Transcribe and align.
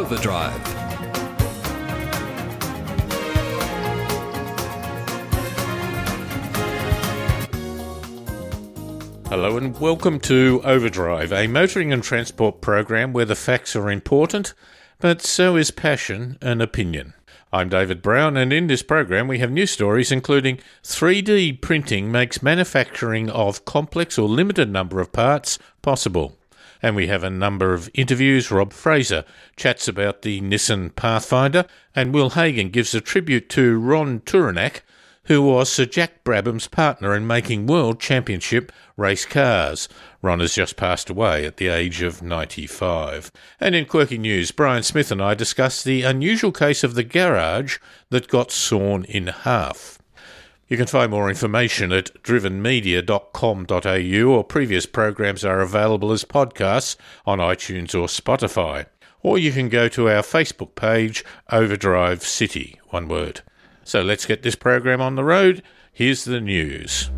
Overdrive. 0.00 0.56
Hello 9.28 9.58
and 9.58 9.78
welcome 9.78 10.18
to 10.20 10.62
Overdrive, 10.64 11.34
a 11.34 11.46
motoring 11.48 11.92
and 11.92 12.02
transport 12.02 12.62
program 12.62 13.12
where 13.12 13.26
the 13.26 13.34
facts 13.34 13.76
are 13.76 13.90
important, 13.90 14.54
but 15.00 15.20
so 15.20 15.56
is 15.56 15.70
passion 15.70 16.38
and 16.40 16.62
opinion. 16.62 17.12
I'm 17.52 17.68
David 17.68 18.00
Brown, 18.00 18.38
and 18.38 18.54
in 18.54 18.68
this 18.68 18.82
program 18.82 19.28
we 19.28 19.40
have 19.40 19.50
news 19.50 19.70
stories 19.70 20.10
including 20.10 20.60
3D 20.82 21.60
printing 21.60 22.10
makes 22.10 22.42
manufacturing 22.42 23.28
of 23.28 23.66
complex 23.66 24.18
or 24.18 24.30
limited 24.30 24.70
number 24.70 24.98
of 24.98 25.12
parts 25.12 25.58
possible. 25.82 26.39
And 26.82 26.96
we 26.96 27.06
have 27.08 27.22
a 27.22 27.30
number 27.30 27.74
of 27.74 27.90
interviews. 27.94 28.50
Rob 28.50 28.72
Fraser 28.72 29.24
chats 29.56 29.86
about 29.86 30.22
the 30.22 30.40
Nissan 30.40 30.94
Pathfinder, 30.94 31.66
and 31.94 32.14
Will 32.14 32.30
Hagon 32.30 32.70
gives 32.70 32.94
a 32.94 33.00
tribute 33.00 33.48
to 33.50 33.78
Ron 33.78 34.20
Tauranac, 34.20 34.80
who 35.24 35.42
was 35.42 35.70
Sir 35.70 35.84
Jack 35.84 36.24
Brabham's 36.24 36.66
partner 36.66 37.14
in 37.14 37.24
making 37.26 37.66
World 37.66 38.00
Championship 38.00 38.72
race 38.96 39.24
cars. 39.24 39.88
Ron 40.22 40.40
has 40.40 40.54
just 40.54 40.76
passed 40.76 41.08
away 41.08 41.46
at 41.46 41.56
the 41.56 41.68
age 41.68 42.02
of 42.02 42.20
95. 42.20 43.30
And 43.60 43.76
in 43.76 43.84
quirky 43.86 44.18
news, 44.18 44.50
Brian 44.50 44.82
Smith 44.82 45.12
and 45.12 45.22
I 45.22 45.34
discuss 45.34 45.84
the 45.84 46.02
unusual 46.02 46.50
case 46.50 46.82
of 46.82 46.94
the 46.94 47.04
garage 47.04 47.78
that 48.08 48.26
got 48.26 48.50
sawn 48.50 49.04
in 49.04 49.28
half. 49.28 49.99
You 50.70 50.76
can 50.76 50.86
find 50.86 51.10
more 51.10 51.28
information 51.28 51.90
at 51.90 52.14
drivenmedia.com.au 52.22 54.32
or 54.32 54.44
previous 54.44 54.86
programs 54.86 55.44
are 55.44 55.60
available 55.60 56.12
as 56.12 56.24
podcasts 56.24 56.94
on 57.26 57.40
iTunes 57.40 57.92
or 57.92 58.06
Spotify. 58.06 58.86
Or 59.20 59.36
you 59.36 59.50
can 59.50 59.68
go 59.68 59.88
to 59.88 60.08
our 60.08 60.22
Facebook 60.22 60.76
page, 60.76 61.24
Overdrive 61.50 62.22
City, 62.22 62.78
one 62.90 63.08
word. 63.08 63.40
So 63.82 64.02
let's 64.02 64.26
get 64.26 64.44
this 64.44 64.54
program 64.54 65.00
on 65.00 65.16
the 65.16 65.24
road. 65.24 65.64
Here's 65.92 66.24
the 66.24 66.40
news. 66.40 67.10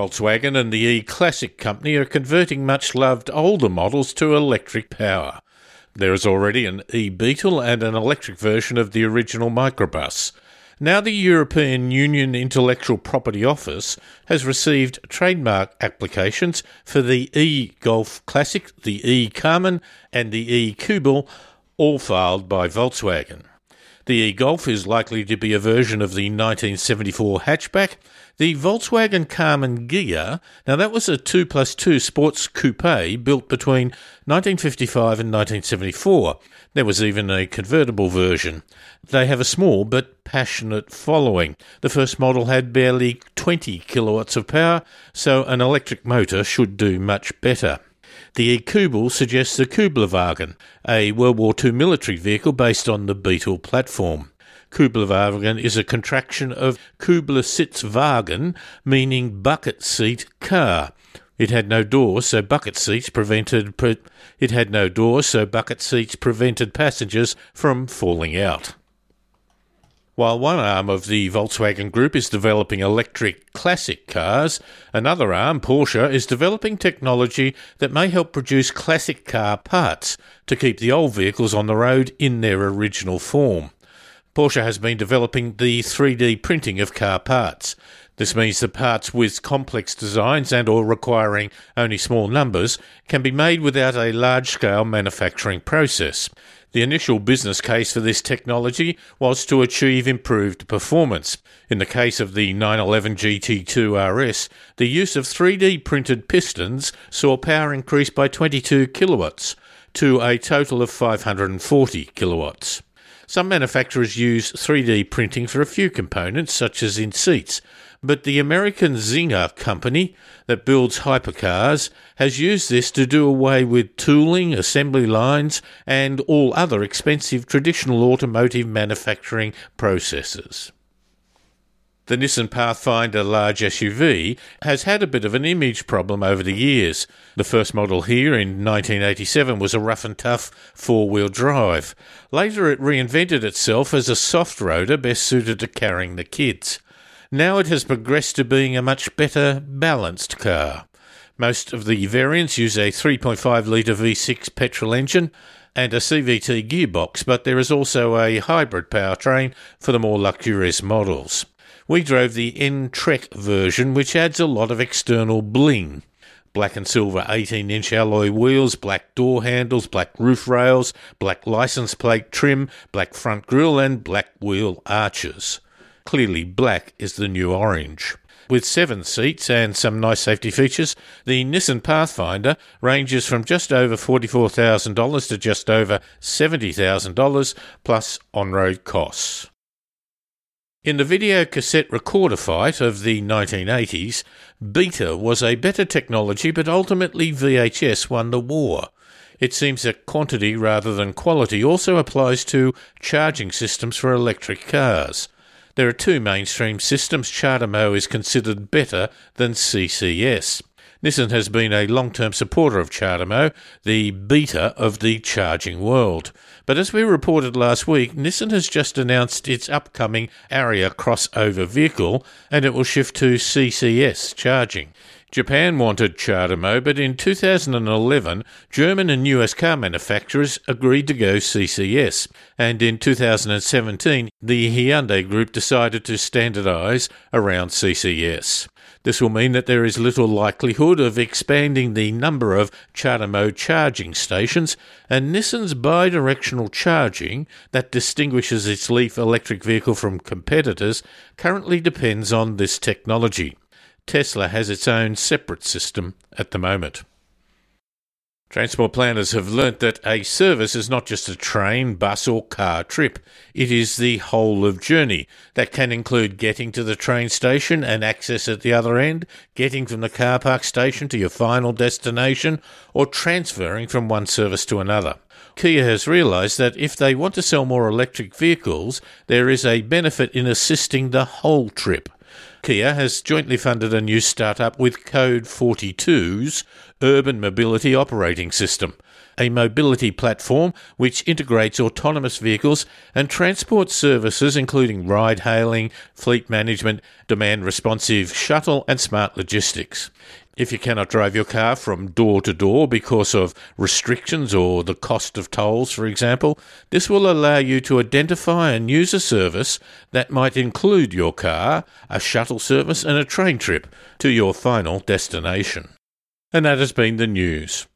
Volkswagen 0.00 0.58
and 0.58 0.72
the 0.72 0.78
E 0.78 1.02
Classic 1.02 1.58
company 1.58 1.94
are 1.94 2.06
converting 2.06 2.64
much 2.64 2.94
loved 2.94 3.28
older 3.34 3.68
models 3.68 4.14
to 4.14 4.34
electric 4.34 4.88
power. 4.88 5.42
There 5.92 6.14
is 6.14 6.24
already 6.24 6.64
an 6.64 6.82
E 6.90 7.10
Beetle 7.10 7.60
and 7.60 7.82
an 7.82 7.94
electric 7.94 8.38
version 8.38 8.78
of 8.78 8.92
the 8.92 9.04
original 9.04 9.50
microbus. 9.50 10.32
Now, 10.80 11.02
the 11.02 11.10
European 11.10 11.90
Union 11.90 12.34
Intellectual 12.34 12.96
Property 12.96 13.44
Office 13.44 13.98
has 14.24 14.46
received 14.46 15.00
trademark 15.10 15.74
applications 15.82 16.62
for 16.86 17.02
the 17.02 17.28
E 17.38 17.72
Golf 17.80 18.24
Classic, 18.24 18.74
the 18.80 19.06
E 19.06 19.28
Karmann, 19.28 19.82
and 20.14 20.32
the 20.32 20.50
E 20.50 20.72
Kubel, 20.72 21.28
all 21.76 21.98
filed 21.98 22.48
by 22.48 22.68
Volkswagen. 22.68 23.42
The 24.06 24.16
e 24.16 24.32
Golf 24.32 24.66
is 24.66 24.88
likely 24.88 25.24
to 25.26 25.36
be 25.36 25.52
a 25.52 25.60
version 25.60 26.02
of 26.02 26.14
the 26.14 26.30
1974 26.30 27.40
hatchback. 27.42 27.96
The 28.36 28.54
Volkswagen 28.54 29.26
Karmann 29.26 29.86
Ghia, 29.86 30.40
now 30.66 30.76
that 30.76 30.92
was 30.92 31.08
a 31.08 31.16
2 31.16 31.44
plus 31.46 31.74
2 31.74 32.00
sports 32.00 32.48
coupe 32.48 33.22
built 33.22 33.48
between 33.48 33.88
1955 34.24 35.20
and 35.20 35.32
1974. 35.32 36.38
There 36.72 36.84
was 36.84 37.02
even 37.02 37.30
a 37.30 37.46
convertible 37.46 38.08
version. 38.08 38.62
They 39.04 39.26
have 39.26 39.40
a 39.40 39.44
small 39.44 39.84
but 39.84 40.24
passionate 40.24 40.90
following. 40.90 41.56
The 41.80 41.88
first 41.88 42.18
model 42.18 42.46
had 42.46 42.72
barely 42.72 43.20
20 43.36 43.80
kilowatts 43.80 44.36
of 44.36 44.46
power, 44.46 44.82
so 45.12 45.44
an 45.44 45.60
electric 45.60 46.06
motor 46.06 46.44
should 46.44 46.76
do 46.76 46.98
much 46.98 47.38
better. 47.40 47.80
The 48.34 48.44
E-Kubel 48.44 49.10
suggests 49.10 49.56
the 49.56 49.66
Kubelwagen, 49.66 50.54
a 50.88 51.12
World 51.12 51.38
War 51.38 51.54
II 51.62 51.72
military 51.72 52.16
vehicle 52.16 52.52
based 52.52 52.88
on 52.88 53.06
the 53.06 53.14
Beetle 53.14 53.58
platform. 53.58 54.30
Kubelwagen 54.70 55.60
is 55.60 55.76
a 55.76 55.84
contraction 55.84 56.52
of 56.52 56.78
Kubelsitzwagen, 56.98 58.54
meaning 58.84 59.42
bucket 59.42 59.82
seat 59.82 60.26
car. 60.40 60.92
It 61.38 61.50
had 61.50 61.68
no 61.68 61.82
door, 61.82 62.22
so 62.22 62.42
bucket 62.42 62.76
seats 62.76 63.08
prevented 63.08 63.76
pre- 63.76 63.98
it 64.38 64.50
had 64.50 64.70
no 64.70 64.88
doors, 64.88 65.26
so 65.26 65.46
bucket 65.46 65.80
seats 65.80 66.14
prevented 66.14 66.74
passengers 66.74 67.34
from 67.52 67.86
falling 67.86 68.36
out. 68.36 68.74
While 70.16 70.38
one 70.38 70.58
arm 70.58 70.90
of 70.90 71.06
the 71.06 71.30
Volkswagen 71.30 71.90
Group 71.90 72.14
is 72.14 72.28
developing 72.28 72.80
electric 72.80 73.54
classic 73.54 74.06
cars, 74.06 74.60
another 74.92 75.32
arm, 75.32 75.60
Porsche, 75.60 76.12
is 76.12 76.26
developing 76.26 76.76
technology 76.76 77.56
that 77.78 77.90
may 77.90 78.08
help 78.08 78.32
produce 78.32 78.70
classic 78.70 79.24
car 79.24 79.56
parts 79.56 80.18
to 80.46 80.56
keep 80.56 80.78
the 80.78 80.92
old 80.92 81.14
vehicles 81.14 81.54
on 81.54 81.66
the 81.66 81.76
road 81.76 82.14
in 82.18 82.42
their 82.42 82.68
original 82.68 83.18
form. 83.18 83.70
Porsche 84.34 84.62
has 84.62 84.78
been 84.78 84.96
developing 84.96 85.56
the 85.56 85.80
3D 85.80 86.40
printing 86.40 86.78
of 86.78 86.94
car 86.94 87.18
parts. 87.18 87.74
This 88.14 88.36
means 88.36 88.60
the 88.60 88.68
parts 88.68 89.12
with 89.12 89.42
complex 89.42 89.92
designs 89.92 90.52
and 90.52 90.68
or 90.68 90.84
requiring 90.84 91.50
only 91.76 91.98
small 91.98 92.28
numbers 92.28 92.78
can 93.08 93.22
be 93.22 93.32
made 93.32 93.60
without 93.60 93.96
a 93.96 94.12
large-scale 94.12 94.84
manufacturing 94.84 95.60
process. 95.60 96.30
The 96.70 96.82
initial 96.82 97.18
business 97.18 97.60
case 97.60 97.92
for 97.92 97.98
this 97.98 98.22
technology 98.22 98.96
was 99.18 99.44
to 99.46 99.62
achieve 99.62 100.06
improved 100.06 100.68
performance. 100.68 101.38
In 101.68 101.78
the 101.78 101.86
case 101.86 102.20
of 102.20 102.34
the 102.34 102.52
911 102.52 103.16
GT2 103.16 104.28
RS, 104.28 104.48
the 104.76 104.86
use 104.86 105.16
of 105.16 105.24
3D 105.24 105.84
printed 105.84 106.28
pistons 106.28 106.92
saw 107.10 107.36
power 107.36 107.74
increase 107.74 108.10
by 108.10 108.28
22 108.28 108.86
kilowatts 108.88 109.56
to 109.94 110.20
a 110.20 110.38
total 110.38 110.82
of 110.82 110.90
540 110.90 112.04
kilowatts. 112.14 112.82
Some 113.30 113.46
manufacturers 113.46 114.16
use 114.16 114.50
3D 114.50 115.08
printing 115.08 115.46
for 115.46 115.60
a 115.60 115.64
few 115.64 115.88
components, 115.88 116.52
such 116.52 116.82
as 116.82 116.98
in 116.98 117.12
seats, 117.12 117.60
but 118.02 118.24
the 118.24 118.40
American 118.40 118.96
Czinger 118.96 119.54
company 119.54 120.16
that 120.46 120.66
builds 120.66 121.02
hypercars 121.02 121.90
has 122.16 122.40
used 122.40 122.70
this 122.70 122.90
to 122.90 123.06
do 123.06 123.28
away 123.28 123.62
with 123.62 123.94
tooling, 123.94 124.52
assembly 124.52 125.06
lines, 125.06 125.62
and 125.86 126.18
all 126.22 126.52
other 126.56 126.82
expensive 126.82 127.46
traditional 127.46 128.02
automotive 128.02 128.66
manufacturing 128.66 129.52
processes. 129.76 130.72
The 132.10 132.16
Nissan 132.16 132.50
Pathfinder 132.50 133.22
large 133.22 133.60
SUV 133.60 134.36
has 134.62 134.82
had 134.82 135.00
a 135.00 135.06
bit 135.06 135.24
of 135.24 135.32
an 135.32 135.44
image 135.44 135.86
problem 135.86 136.24
over 136.24 136.42
the 136.42 136.52
years. 136.52 137.06
The 137.36 137.44
first 137.44 137.72
model 137.72 138.02
here 138.02 138.34
in 138.34 138.64
1987 138.64 139.60
was 139.60 139.74
a 139.74 139.78
rough 139.78 140.04
and 140.04 140.18
tough 140.18 140.50
four 140.74 141.08
wheel 141.08 141.28
drive. 141.28 141.94
Later 142.32 142.68
it 142.68 142.80
reinvented 142.80 143.44
itself 143.44 143.94
as 143.94 144.08
a 144.08 144.16
soft 144.16 144.58
roader 144.58 145.00
best 145.00 145.22
suited 145.22 145.60
to 145.60 145.68
carrying 145.68 146.16
the 146.16 146.24
kids. 146.24 146.80
Now 147.30 147.58
it 147.58 147.68
has 147.68 147.84
progressed 147.84 148.34
to 148.34 148.44
being 148.44 148.76
a 148.76 148.82
much 148.82 149.14
better 149.14 149.62
balanced 149.64 150.36
car. 150.36 150.86
Most 151.38 151.72
of 151.72 151.84
the 151.84 152.06
variants 152.06 152.58
use 152.58 152.76
a 152.76 152.90
3.5 152.90 153.68
litre 153.68 153.94
V6 153.94 154.52
petrol 154.56 154.94
engine 154.94 155.30
and 155.76 155.94
a 155.94 155.98
CVT 155.98 156.68
gearbox, 156.68 157.24
but 157.24 157.44
there 157.44 157.60
is 157.60 157.70
also 157.70 158.18
a 158.18 158.38
hybrid 158.38 158.90
powertrain 158.90 159.54
for 159.78 159.92
the 159.92 160.00
more 160.00 160.18
luxurious 160.18 160.82
models. 160.82 161.46
We 161.90 162.04
drove 162.04 162.34
the 162.34 162.56
N-Trek 162.56 163.34
version, 163.34 163.94
which 163.94 164.14
adds 164.14 164.38
a 164.38 164.46
lot 164.46 164.70
of 164.70 164.78
external 164.80 165.42
bling. 165.42 166.04
Black 166.52 166.76
and 166.76 166.86
silver 166.86 167.26
18 167.28 167.68
inch 167.68 167.92
alloy 167.92 168.30
wheels, 168.30 168.76
black 168.76 169.12
door 169.16 169.42
handles, 169.42 169.88
black 169.88 170.10
roof 170.16 170.46
rails, 170.46 170.92
black 171.18 171.48
license 171.48 171.94
plate 171.94 172.30
trim, 172.30 172.70
black 172.92 173.12
front 173.12 173.48
grille, 173.48 173.80
and 173.80 174.04
black 174.04 174.28
wheel 174.40 174.80
arches. 174.86 175.58
Clearly, 176.04 176.44
black 176.44 176.94
is 177.00 177.14
the 177.14 177.26
new 177.26 177.52
orange. 177.52 178.14
With 178.48 178.64
seven 178.64 179.02
seats 179.02 179.50
and 179.50 179.76
some 179.76 179.98
nice 179.98 180.20
safety 180.20 180.52
features, 180.52 180.94
the 181.24 181.44
Nissan 181.44 181.82
Pathfinder 181.82 182.56
ranges 182.80 183.26
from 183.26 183.42
just 183.42 183.72
over 183.72 183.96
$44,000 183.96 185.26
to 185.28 185.36
just 185.36 185.68
over 185.68 185.98
$70,000 186.20 187.54
plus 187.82 188.20
on 188.32 188.52
road 188.52 188.84
costs. 188.84 189.49
In 190.82 190.96
the 190.96 191.04
video 191.04 191.44
cassette 191.44 191.92
recorder 191.92 192.38
fight 192.38 192.80
of 192.80 193.02
the 193.02 193.20
1980s, 193.20 194.24
Beta 194.72 195.14
was 195.14 195.42
a 195.42 195.56
better 195.56 195.84
technology, 195.84 196.50
but 196.50 196.68
ultimately 196.68 197.32
VHS 197.32 198.08
won 198.08 198.30
the 198.30 198.40
war. 198.40 198.88
It 199.38 199.52
seems 199.52 199.82
that 199.82 200.06
quantity 200.06 200.56
rather 200.56 200.94
than 200.94 201.12
quality 201.12 201.62
also 201.62 201.98
applies 201.98 202.46
to 202.46 202.72
charging 202.98 203.52
systems 203.52 203.98
for 203.98 204.14
electric 204.14 204.66
cars. 204.66 205.28
There 205.74 205.86
are 205.86 205.92
two 205.92 206.18
mainstream 206.18 206.80
systems. 206.80 207.30
CHAdeMO 207.30 207.94
is 207.94 208.06
considered 208.06 208.70
better 208.70 209.10
than 209.34 209.52
CCS. 209.52 210.62
Nissan 211.02 211.30
has 211.30 211.48
been 211.48 211.72
a 211.72 211.86
long 211.86 212.10
term 212.10 212.34
supporter 212.34 212.78
of 212.78 212.90
CHAdeMO, 212.90 213.54
the 213.84 214.10
beta 214.10 214.74
of 214.76 214.98
the 214.98 215.18
charging 215.18 215.80
world. 215.80 216.30
But 216.66 216.76
as 216.76 216.92
we 216.92 217.02
reported 217.02 217.56
last 217.56 217.88
week, 217.88 218.12
Nissan 218.12 218.50
has 218.50 218.68
just 218.68 218.98
announced 218.98 219.48
its 219.48 219.70
upcoming 219.70 220.28
Ariya 220.50 220.94
crossover 220.94 221.66
vehicle 221.66 222.26
and 222.50 222.66
it 222.66 222.74
will 222.74 222.84
shift 222.84 223.16
to 223.16 223.36
CCS 223.36 224.34
charging. 224.34 224.92
Japan 225.30 225.78
wanted 225.78 226.18
CHAdeMO, 226.18 226.84
but 226.84 226.98
in 226.98 227.16
2011, 227.16 228.44
German 228.68 229.08
and 229.08 229.26
US 229.28 229.54
car 229.54 229.78
manufacturers 229.78 230.58
agreed 230.68 231.06
to 231.06 231.14
go 231.14 231.36
CCS, 231.36 232.28
and 232.58 232.82
in 232.82 232.98
2017, 232.98 234.28
the 234.42 234.76
Hyundai 234.76 235.26
Group 235.26 235.52
decided 235.52 236.04
to 236.04 236.14
standardise 236.14 237.08
around 237.32 237.68
CCS. 237.68 238.68
This 239.02 239.20
will 239.20 239.30
mean 239.30 239.52
that 239.52 239.64
there 239.64 239.84
is 239.84 239.98
little 239.98 240.26
likelihood 240.26 241.00
of 241.00 241.18
expanding 241.18 241.94
the 241.94 242.12
number 242.12 242.54
of 242.54 242.70
CHAdeMO 242.92 243.56
charging 243.56 244.12
stations, 244.12 244.76
and 245.08 245.34
Nissan's 245.34 245.72
bidirectional 245.72 246.70
charging, 246.70 247.46
that 247.72 247.90
distinguishes 247.90 248.66
its 248.66 248.90
Leaf 248.90 249.16
electric 249.16 249.64
vehicle 249.64 249.94
from 249.94 250.20
competitors, 250.20 251.02
currently 251.38 251.80
depends 251.80 252.30
on 252.30 252.58
this 252.58 252.78
technology. 252.78 253.56
Tesla 254.06 254.48
has 254.48 254.68
its 254.68 254.86
own 254.86 255.16
separate 255.16 255.64
system 255.64 256.14
at 256.36 256.50
the 256.50 256.58
moment. 256.58 257.02
Transport 258.50 258.92
planners 258.92 259.30
have 259.30 259.48
learnt 259.48 259.78
that 259.78 260.00
a 260.04 260.24
service 260.24 260.74
is 260.74 260.90
not 260.90 261.06
just 261.06 261.28
a 261.28 261.36
train, 261.36 261.94
bus, 261.94 262.26
or 262.26 262.44
car 262.46 262.82
trip. 262.82 263.20
It 263.54 263.70
is 263.70 263.96
the 263.96 264.18
whole 264.18 264.66
of 264.66 264.80
journey. 264.80 265.28
That 265.54 265.70
can 265.70 265.92
include 265.92 266.36
getting 266.36 266.72
to 266.72 266.82
the 266.82 266.96
train 266.96 267.28
station 267.28 267.84
and 267.84 268.02
access 268.02 268.48
at 268.48 268.62
the 268.62 268.72
other 268.72 268.98
end, 268.98 269.24
getting 269.54 269.86
from 269.86 270.00
the 270.00 270.08
car 270.08 270.40
park 270.40 270.64
station 270.64 271.08
to 271.10 271.16
your 271.16 271.28
final 271.28 271.72
destination, 271.72 272.60
or 272.92 273.06
transferring 273.06 273.86
from 273.86 274.08
one 274.08 274.26
service 274.26 274.66
to 274.66 274.80
another. 274.80 275.14
Kia 275.54 275.84
has 275.84 276.08
realised 276.08 276.58
that 276.58 276.76
if 276.76 276.96
they 276.96 277.14
want 277.14 277.34
to 277.34 277.42
sell 277.42 277.64
more 277.64 277.86
electric 277.86 278.34
vehicles, 278.34 279.00
there 279.28 279.48
is 279.48 279.64
a 279.64 279.82
benefit 279.82 280.32
in 280.32 280.48
assisting 280.48 281.10
the 281.10 281.24
whole 281.24 281.70
trip. 281.70 282.08
Kia 282.62 282.92
has 282.92 283.22
jointly 283.22 283.56
funded 283.56 283.94
a 283.94 284.02
new 284.02 284.20
startup 284.20 284.78
with 284.78 285.06
Code 285.06 285.44
42's 285.44 286.62
Urban 287.00 287.40
Mobility 287.40 287.94
Operating 287.94 288.52
System, 288.52 288.92
a 289.38 289.48
mobility 289.48 290.10
platform 290.10 290.74
which 290.98 291.26
integrates 291.26 291.80
autonomous 291.80 292.36
vehicles 292.36 292.84
and 293.14 293.30
transport 293.30 293.90
services 293.90 294.58
including 294.58 295.06
ride 295.06 295.40
hailing, 295.40 295.90
fleet 296.12 296.50
management, 296.50 297.00
demand 297.26 297.64
responsive 297.64 298.36
shuttle, 298.36 298.84
and 298.86 299.00
smart 299.00 299.38
logistics. 299.38 300.10
If 300.56 300.72
you 300.72 300.78
cannot 300.78 301.08
drive 301.08 301.34
your 301.34 301.44
car 301.44 301.76
from 301.76 302.10
door 302.10 302.42
to 302.42 302.52
door 302.52 302.88
because 302.88 303.34
of 303.34 303.54
restrictions 303.78 304.52
or 304.52 304.82
the 304.82 304.94
cost 304.94 305.38
of 305.38 305.50
tolls, 305.50 305.92
for 305.92 306.06
example, 306.06 306.58
this 306.90 307.08
will 307.08 307.30
allow 307.30 307.58
you 307.58 307.80
to 307.82 308.00
identify 308.00 308.72
and 308.72 308.90
use 308.90 309.14
a 309.14 309.20
service 309.20 309.78
that 310.10 310.30
might 310.30 310.56
include 310.56 311.14
your 311.14 311.32
car, 311.32 311.84
a 312.08 312.18
shuttle 312.18 312.58
service, 312.58 313.04
and 313.04 313.16
a 313.16 313.24
train 313.24 313.58
trip 313.58 313.86
to 314.18 314.28
your 314.28 314.52
final 314.52 314.98
destination. 315.00 315.88
And 316.52 316.64
that 316.64 316.78
has 316.78 316.92
been 316.92 317.16
the 317.16 317.28
news. 317.28 317.86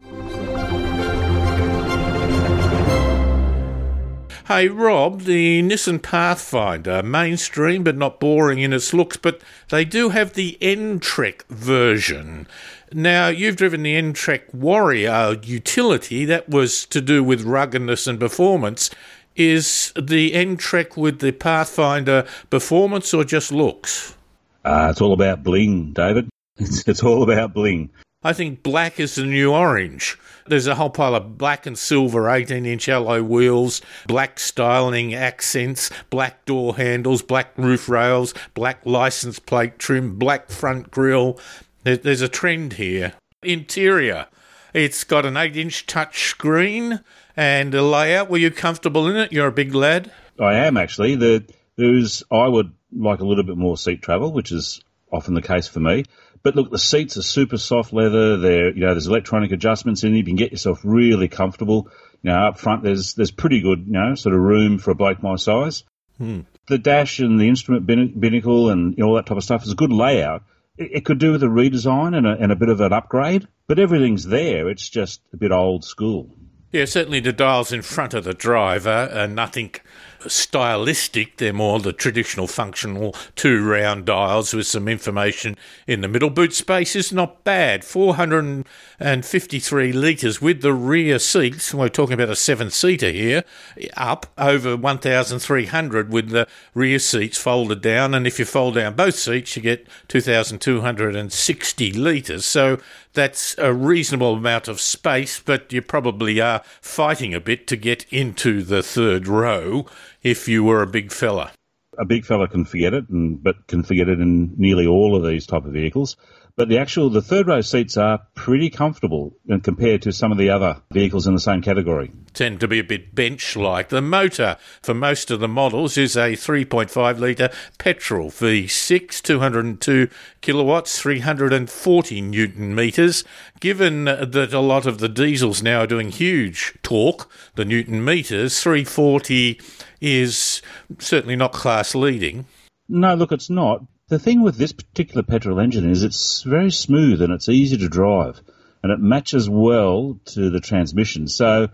Hey 4.46 4.69
Rob, 4.69 5.23
the 5.23 5.62
Nissan 5.62 6.02
Pathfinder, 6.02 7.02
mainstream 7.02 7.82
but 7.82 7.96
not 7.96 8.20
boring 8.20 8.58
in 8.58 8.75
its 8.75 8.93
looks, 8.93 9.17
but 9.17 9.41
they 9.70 9.87
do 9.87 10.11
have 10.11 10.35
the 10.35 10.58
N-Trek 10.61 11.46
version. 11.49 12.46
Now, 12.93 13.29
you've 13.29 13.56
driven 13.56 13.85
the 13.85 13.96
N-Trek 13.96 14.52
Warrior 14.52 15.38
utility, 15.43 16.26
that 16.26 16.50
was 16.50 16.85
to 16.87 17.00
do 17.00 17.25
with 17.25 17.44
ruggedness 17.44 18.06
and 18.06 18.20
performance. 18.20 18.91
Is 19.35 19.94
the 19.99 20.35
N-Trek 20.35 20.94
with 20.94 21.20
the 21.20 21.32
Pathfinder 21.32 22.26
performance 22.50 23.14
or 23.14 23.25
just 23.25 23.50
looks? 23.50 24.14
Uh, 24.62 24.88
it's 24.90 25.00
all 25.00 25.14
about 25.14 25.43
bling, 25.43 25.93
David. 25.94 26.29
It's, 26.56 26.87
it's 26.87 27.02
all 27.02 27.23
about 27.25 27.52
bling. 27.55 27.90
I 28.25 28.32
think 28.32 28.62
black 28.62 28.99
is 28.99 29.17
the 29.17 29.26
new 29.26 29.53
orange. 29.53 30.19
There's 30.47 30.67
a 30.67 30.75
whole 30.75 30.88
pile 30.88 31.15
of 31.15 31.37
black 31.37 31.67
and 31.67 31.79
silver 31.79 32.31
18 32.31 32.65
inch 32.65 32.88
alloy 32.88 33.21
wheels, 33.21 33.82
black 34.06 34.41
styling 34.41 35.15
accents, 35.15 35.91
black 36.09 36.47
door 36.47 36.76
handles, 36.76 37.21
black 37.23 37.53
roof 37.56 37.87
rails, 37.87 38.32
black 38.55 38.85
license 38.87 39.38
plate 39.38 39.79
trim, 39.79 40.19
black 40.19 40.50
front 40.50 40.91
grille. 40.91 41.38
There's 41.85 42.23
a 42.23 42.29
trend 42.29 42.75
here. 42.75 43.12
Interior. 43.43 44.26
It's 44.73 45.05
got 45.05 45.26
an 45.26 45.37
8 45.37 45.56
inch 45.56 45.87
touch 45.87 46.25
screen 46.25 47.00
and 47.37 47.75
a 47.75 47.82
layout. 47.82 48.31
Were 48.31 48.38
you 48.38 48.50
comfortable 48.50 49.06
in 49.06 49.17
it? 49.17 49.32
You're 49.32 49.49
a 49.49 49.53
big 49.53 49.75
lad. 49.75 50.11
I 50.41 50.55
am 50.55 50.79
actually. 50.79 51.15
The, 51.15 51.44
there's 51.76 52.23
I 52.31 52.49
would 52.49 52.73
like 52.91 53.21
a 53.21 53.26
little 53.26 53.44
bit 53.44 53.59
more 53.59 53.76
seat 53.76 54.00
travel, 54.00 54.32
which 54.32 54.50
is 54.50 54.81
often 55.12 55.35
the 55.35 55.43
case 55.43 55.69
for 55.69 55.81
me. 55.81 56.05
But 56.44 56.56
look, 56.56 56.70
the 56.70 56.79
seats 56.79 57.17
are 57.17 57.23
super 57.23 57.56
soft 57.56 57.94
leather. 57.94 58.37
There, 58.37 58.69
you 58.69 58.81
know, 58.81 58.93
there's 58.93 59.06
electronic 59.06 59.50
adjustments 59.50 60.05
in. 60.05 60.14
You 60.14 60.23
can 60.23 60.37
get 60.37 60.52
yourself 60.52 60.81
really 60.85 61.26
comfortable. 61.26 61.88
You 62.23 62.31
know, 62.31 62.37
up 62.37 62.58
front 62.58 62.82
there's 62.82 63.14
there's 63.14 63.31
pretty 63.31 63.61
good, 63.62 63.87
you 63.87 63.93
know, 63.93 64.14
sort 64.14 64.35
of 64.35 64.43
room 64.43 64.79
for 64.79 64.91
a 64.91 64.94
bloke 64.94 65.23
my 65.23 65.37
size. 65.37 65.85
Hmm. 66.19 66.41
The 66.69 66.79
dash 66.79 67.19
and 67.19 67.41
the 67.41 67.49
instrument 67.49 67.87
binnacle 67.87 68.70
and 68.70 68.96
you 68.96 69.02
know, 69.02 69.11
all 69.11 69.14
that 69.17 69.26
type 69.26 69.38
of 69.38 69.44
stuff 69.44 69.64
is 69.64 69.73
a 69.73 69.75
good 69.75 69.91
layout. 69.91 70.43
It, 70.76 70.91
it 70.93 71.05
could 71.06 71.19
do 71.19 71.32
with 71.32 71.43
a 71.43 71.46
redesign 71.46 72.17
and 72.17 72.26
a, 72.26 72.37
and 72.38 72.52
a 72.52 72.56
bit 72.56 72.69
of 72.69 72.81
an 72.81 72.93
upgrade, 72.93 73.49
but 73.67 73.79
everything's 73.79 74.26
there. 74.26 74.69
It's 74.69 74.88
just 74.88 75.23
a 75.32 75.38
bit 75.38 75.50
old 75.50 75.82
school. 75.82 76.37
Yeah, 76.73 76.85
certainly 76.85 77.20
the 77.20 77.32
dials 77.32 77.73
in 77.73 77.82
front 77.82 78.14
of 78.14 78.25
the 78.25 78.35
driver 78.35 79.08
are 79.14 79.29
nothing 79.29 79.70
stylistic. 80.29 81.37
They're 81.37 81.53
more 81.53 81.81
the 81.81 81.93
traditional 81.93 82.47
functional 82.47 83.15
two 83.37 83.65
round 83.65 84.06
dials 84.06 84.55
with 84.55 84.67
some 84.67 84.88
information 84.88 85.56
in 85.87 86.00
the 86.00 86.09
middle. 86.09 86.31
Boot 86.31 86.55
space 86.55 86.97
is 86.97 87.12
not 87.12 87.44
bad. 87.44 87.85
453 87.85 89.93
litres 89.93 90.41
with 90.41 90.62
the 90.62 90.73
rear 90.73 91.19
seats. 91.19 91.75
We're 91.75 91.88
talking 91.88 92.15
about 92.15 92.31
a 92.31 92.37
seven 92.37 92.71
seater 92.71 93.11
here. 93.11 93.44
Up 93.97 94.26
over 94.38 94.76
1,300 94.76 96.12
with 96.12 96.31
the 96.31 96.47
rear 96.75 96.99
seats 96.99 97.38
folded 97.38 97.81
down. 97.81 98.15
And 98.15 98.26
if 98.26 98.38
you 98.38 98.44
fold 98.44 98.75
down 98.75 98.94
both 98.94 99.17
seats, 99.17 99.56
you 99.56 99.62
get 99.62 99.87
2,260 100.09 101.93
litres. 101.93 102.45
So 102.45 102.78
that's 103.14 103.57
a 103.59 103.73
reasonable 103.73 104.35
amount 104.35 104.69
of 104.69 104.81
space, 104.81 105.40
but 105.40 105.73
you 105.73 105.81
probably 105.81 106.40
are 106.40 106.62
fighting 106.81 107.33
a 107.33 107.40
bit 107.40 107.66
to 107.69 107.76
get 107.76 108.04
into 108.12 108.62
the 108.62 108.83
third 108.83 109.28
row 109.28 109.87
if 110.25 110.49
you 110.49 110.64
were 110.64 110.83
a 110.83 110.87
big 110.87 111.12
fella. 111.12 111.52
A 111.97 112.04
big 112.04 112.25
fella 112.25 112.49
can 112.49 112.64
forget 112.64 112.93
it, 112.93 113.09
and, 113.09 113.40
but 113.40 113.69
can 113.69 113.85
forget 113.85 114.09
it 114.09 114.19
in 114.19 114.54
nearly 114.57 114.87
all 114.87 115.14
of 115.14 115.25
these 115.25 115.47
type 115.47 115.64
of 115.64 115.73
vehicles. 115.73 116.16
But 116.57 116.69
the 116.69 116.78
actual, 116.78 117.11
the 117.11 117.23
third 117.23 117.49
row 117.49 117.62
seats 117.62 117.97
are 117.97 118.21
pretty 118.37 118.71
comfortable 118.71 119.37
compared 119.64 120.02
to 120.02 120.12
some 120.12 120.31
of 120.31 120.38
the 120.38 120.50
other 120.50 120.81
vehicles 120.93 121.26
in 121.26 121.35
the 121.35 121.40
same 121.40 121.62
category. 121.62 122.12
Tend 122.33 122.61
to 122.61 122.69
be 122.69 122.78
a 122.78 122.85
bit 122.85 123.12
bench 123.12 123.57
like. 123.57 123.88
The 123.88 124.00
motor 124.00 124.57
for 124.81 124.95
most 124.95 125.33
of 125.33 125.40
the 125.40 125.49
models 125.49 125.99
is 125.99 126.16
a 126.16 126.35
3.5 126.35 127.19
litre 127.19 127.50
petrol 127.78 128.31
V6, 128.31 129.21
202 129.21 130.09
kilowatts, 130.43 131.00
340 131.00 132.21
newton 132.21 132.73
metres. 132.73 133.25
Given 133.59 134.04
that 134.04 134.52
a 134.52 134.61
lot 134.61 134.87
of 134.87 134.99
the 134.99 135.09
diesels 135.09 135.61
now 135.61 135.81
are 135.81 135.88
doing 135.88 136.11
huge 136.11 136.78
torque, 136.85 137.28
the 137.57 137.64
newton 137.64 138.04
metres, 138.04 138.62
340 138.62 139.61
is 140.04 140.61
certainly 140.99 141.37
not 141.37 141.52
class 141.52 141.94
leading. 141.94 142.46
No, 142.88 143.14
look, 143.14 143.32
it's 143.32 143.50
not. 143.50 143.82
The 144.08 144.18
thing 144.18 144.42
with 144.42 144.56
this 144.56 144.73
particular 144.73 145.23
petrol 145.23 145.58
engine 145.58 145.90
is 145.90 146.02
it's 146.02 146.42
very 146.42 146.70
smooth 146.70 147.23
and 147.23 147.32
it's 147.32 147.49
easy 147.49 147.78
to 147.78 147.88
drive 147.88 148.40
and 148.82 148.92
it 148.92 149.00
matches 149.00 149.49
well 149.49 150.20
to 150.26 150.50
the 150.50 150.61
transmission. 150.61 151.26
So 151.26 151.68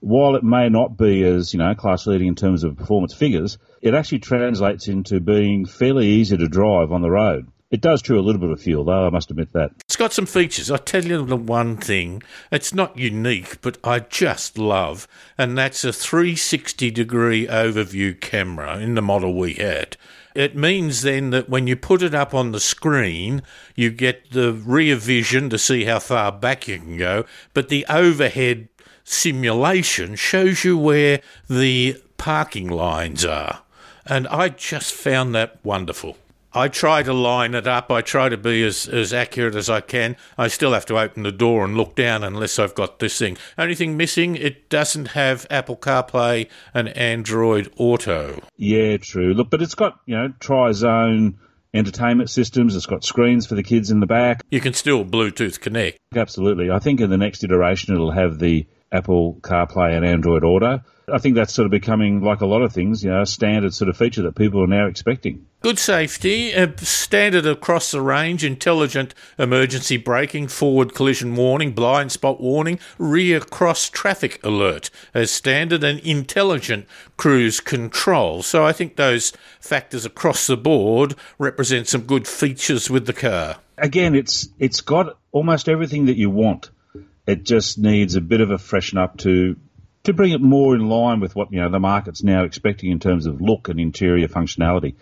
while 0.00 0.34
it 0.34 0.42
may 0.42 0.68
not 0.68 0.96
be 0.96 1.22
as, 1.22 1.52
you 1.52 1.58
know, 1.58 1.74
class 1.76 2.06
leading 2.08 2.26
in 2.26 2.34
terms 2.34 2.64
of 2.64 2.76
performance 2.76 3.14
figures, 3.14 3.56
it 3.80 3.94
actually 3.94 4.18
translates 4.18 4.88
into 4.88 5.20
being 5.20 5.64
fairly 5.64 6.08
easy 6.08 6.36
to 6.36 6.48
drive 6.48 6.90
on 6.90 7.02
the 7.02 7.10
road. 7.10 7.46
It 7.76 7.82
does 7.82 8.00
chew 8.00 8.18
a 8.18 8.24
little 8.24 8.40
bit 8.40 8.48
of 8.48 8.62
fuel, 8.62 8.84
though, 8.84 9.06
I 9.06 9.10
must 9.10 9.30
admit 9.30 9.52
that. 9.52 9.70
It's 9.80 9.96
got 9.96 10.14
some 10.14 10.24
features. 10.24 10.70
I 10.70 10.78
tell 10.78 11.04
you 11.04 11.26
the 11.26 11.36
one 11.36 11.76
thing, 11.76 12.22
it's 12.50 12.72
not 12.72 12.96
unique, 12.96 13.60
but 13.60 13.76
I 13.84 13.98
just 13.98 14.56
love, 14.56 15.06
and 15.36 15.58
that's 15.58 15.84
a 15.84 15.92
360 15.92 16.90
degree 16.90 17.46
overview 17.46 18.18
camera 18.18 18.78
in 18.78 18.94
the 18.94 19.02
model 19.02 19.34
we 19.34 19.52
had. 19.52 19.98
It 20.34 20.56
means 20.56 21.02
then 21.02 21.28
that 21.32 21.50
when 21.50 21.66
you 21.66 21.76
put 21.76 22.00
it 22.00 22.14
up 22.14 22.32
on 22.32 22.52
the 22.52 22.60
screen, 22.60 23.42
you 23.74 23.90
get 23.90 24.30
the 24.30 24.54
rear 24.54 24.96
vision 24.96 25.50
to 25.50 25.58
see 25.58 25.84
how 25.84 25.98
far 25.98 26.32
back 26.32 26.66
you 26.66 26.78
can 26.78 26.96
go, 26.96 27.26
but 27.52 27.68
the 27.68 27.84
overhead 27.90 28.68
simulation 29.04 30.16
shows 30.16 30.64
you 30.64 30.78
where 30.78 31.20
the 31.46 32.02
parking 32.16 32.68
lines 32.70 33.22
are. 33.22 33.60
And 34.06 34.26
I 34.28 34.48
just 34.48 34.94
found 34.94 35.34
that 35.34 35.62
wonderful. 35.62 36.16
I 36.56 36.68
try 36.68 37.02
to 37.02 37.12
line 37.12 37.54
it 37.54 37.66
up. 37.66 37.90
I 37.90 38.00
try 38.00 38.30
to 38.30 38.36
be 38.38 38.64
as, 38.64 38.88
as 38.88 39.12
accurate 39.12 39.54
as 39.54 39.68
I 39.68 39.82
can. 39.82 40.16
I 40.38 40.48
still 40.48 40.72
have 40.72 40.86
to 40.86 40.98
open 40.98 41.22
the 41.22 41.30
door 41.30 41.64
and 41.64 41.76
look 41.76 41.94
down 41.94 42.24
unless 42.24 42.58
I've 42.58 42.74
got 42.74 42.98
this 42.98 43.18
thing. 43.18 43.36
Only 43.58 43.74
thing 43.74 43.96
missing, 43.96 44.36
it 44.36 44.70
doesn't 44.70 45.08
have 45.08 45.46
Apple 45.50 45.76
CarPlay 45.76 46.48
and 46.72 46.88
Android 46.96 47.70
Auto. 47.76 48.40
Yeah, 48.56 48.96
true. 48.96 49.34
Look, 49.34 49.50
but 49.50 49.60
it's 49.60 49.74
got, 49.74 50.00
you 50.06 50.16
know, 50.16 50.32
tri-zone 50.40 51.38
entertainment 51.74 52.30
systems. 52.30 52.74
It's 52.74 52.86
got 52.86 53.04
screens 53.04 53.46
for 53.46 53.54
the 53.54 53.62
kids 53.62 53.90
in 53.90 54.00
the 54.00 54.06
back. 54.06 54.42
You 54.50 54.60
can 54.60 54.72
still 54.72 55.04
Bluetooth 55.04 55.60
connect. 55.60 55.98
Absolutely. 56.14 56.70
I 56.70 56.78
think 56.78 57.00
in 57.02 57.10
the 57.10 57.18
next 57.18 57.44
iteration 57.44 57.94
it'll 57.94 58.12
have 58.12 58.38
the 58.38 58.66
Apple 58.96 59.34
CarPlay 59.42 59.96
and 59.96 60.04
Android 60.04 60.44
Auto. 60.44 60.80
I 61.08 61.18
think 61.18 61.36
that's 61.36 61.54
sort 61.54 61.66
of 61.66 61.70
becoming, 61.70 62.20
like 62.20 62.40
a 62.40 62.46
lot 62.46 62.62
of 62.62 62.72
things, 62.72 63.04
you 63.04 63.10
know, 63.10 63.22
a 63.22 63.26
standard 63.26 63.72
sort 63.72 63.88
of 63.88 63.96
feature 63.96 64.22
that 64.22 64.34
people 64.34 64.60
are 64.62 64.66
now 64.66 64.86
expecting. 64.86 65.46
Good 65.60 65.78
safety, 65.78 66.52
standard 66.78 67.46
across 67.46 67.92
the 67.92 68.00
range, 68.00 68.42
intelligent 68.42 69.14
emergency 69.38 69.98
braking, 69.98 70.48
forward 70.48 70.94
collision 70.94 71.36
warning, 71.36 71.72
blind 71.72 72.10
spot 72.10 72.40
warning, 72.40 72.80
rear 72.98 73.38
cross 73.38 73.88
traffic 73.88 74.42
alert 74.42 74.90
as 75.14 75.30
standard, 75.30 75.84
and 75.84 76.00
intelligent 76.00 76.86
cruise 77.16 77.60
control. 77.60 78.42
So 78.42 78.64
I 78.64 78.72
think 78.72 78.96
those 78.96 79.32
factors 79.60 80.04
across 80.04 80.48
the 80.48 80.56
board 80.56 81.14
represent 81.38 81.86
some 81.86 82.02
good 82.02 82.26
features 82.26 82.90
with 82.90 83.06
the 83.06 83.12
car. 83.12 83.58
Again, 83.78 84.16
it's 84.16 84.48
it's 84.58 84.80
got 84.80 85.18
almost 85.30 85.68
everything 85.68 86.06
that 86.06 86.16
you 86.16 86.30
want. 86.30 86.70
It 87.26 87.44
just 87.44 87.78
needs 87.78 88.14
a 88.14 88.20
bit 88.20 88.40
of 88.40 88.50
a 88.50 88.58
freshen 88.58 88.98
up 88.98 89.18
to 89.18 89.56
to 90.04 90.12
bring 90.12 90.32
it 90.32 90.40
more 90.40 90.76
in 90.76 90.88
line 90.88 91.18
with 91.18 91.34
what 91.34 91.52
you 91.52 91.60
know 91.60 91.68
the 91.68 91.80
market's 91.80 92.22
now 92.22 92.44
expecting 92.44 92.92
in 92.92 93.00
terms 93.00 93.26
of 93.26 93.40
look 93.40 93.68
and 93.68 93.80
interior 93.80 94.28
functionality. 94.28 94.94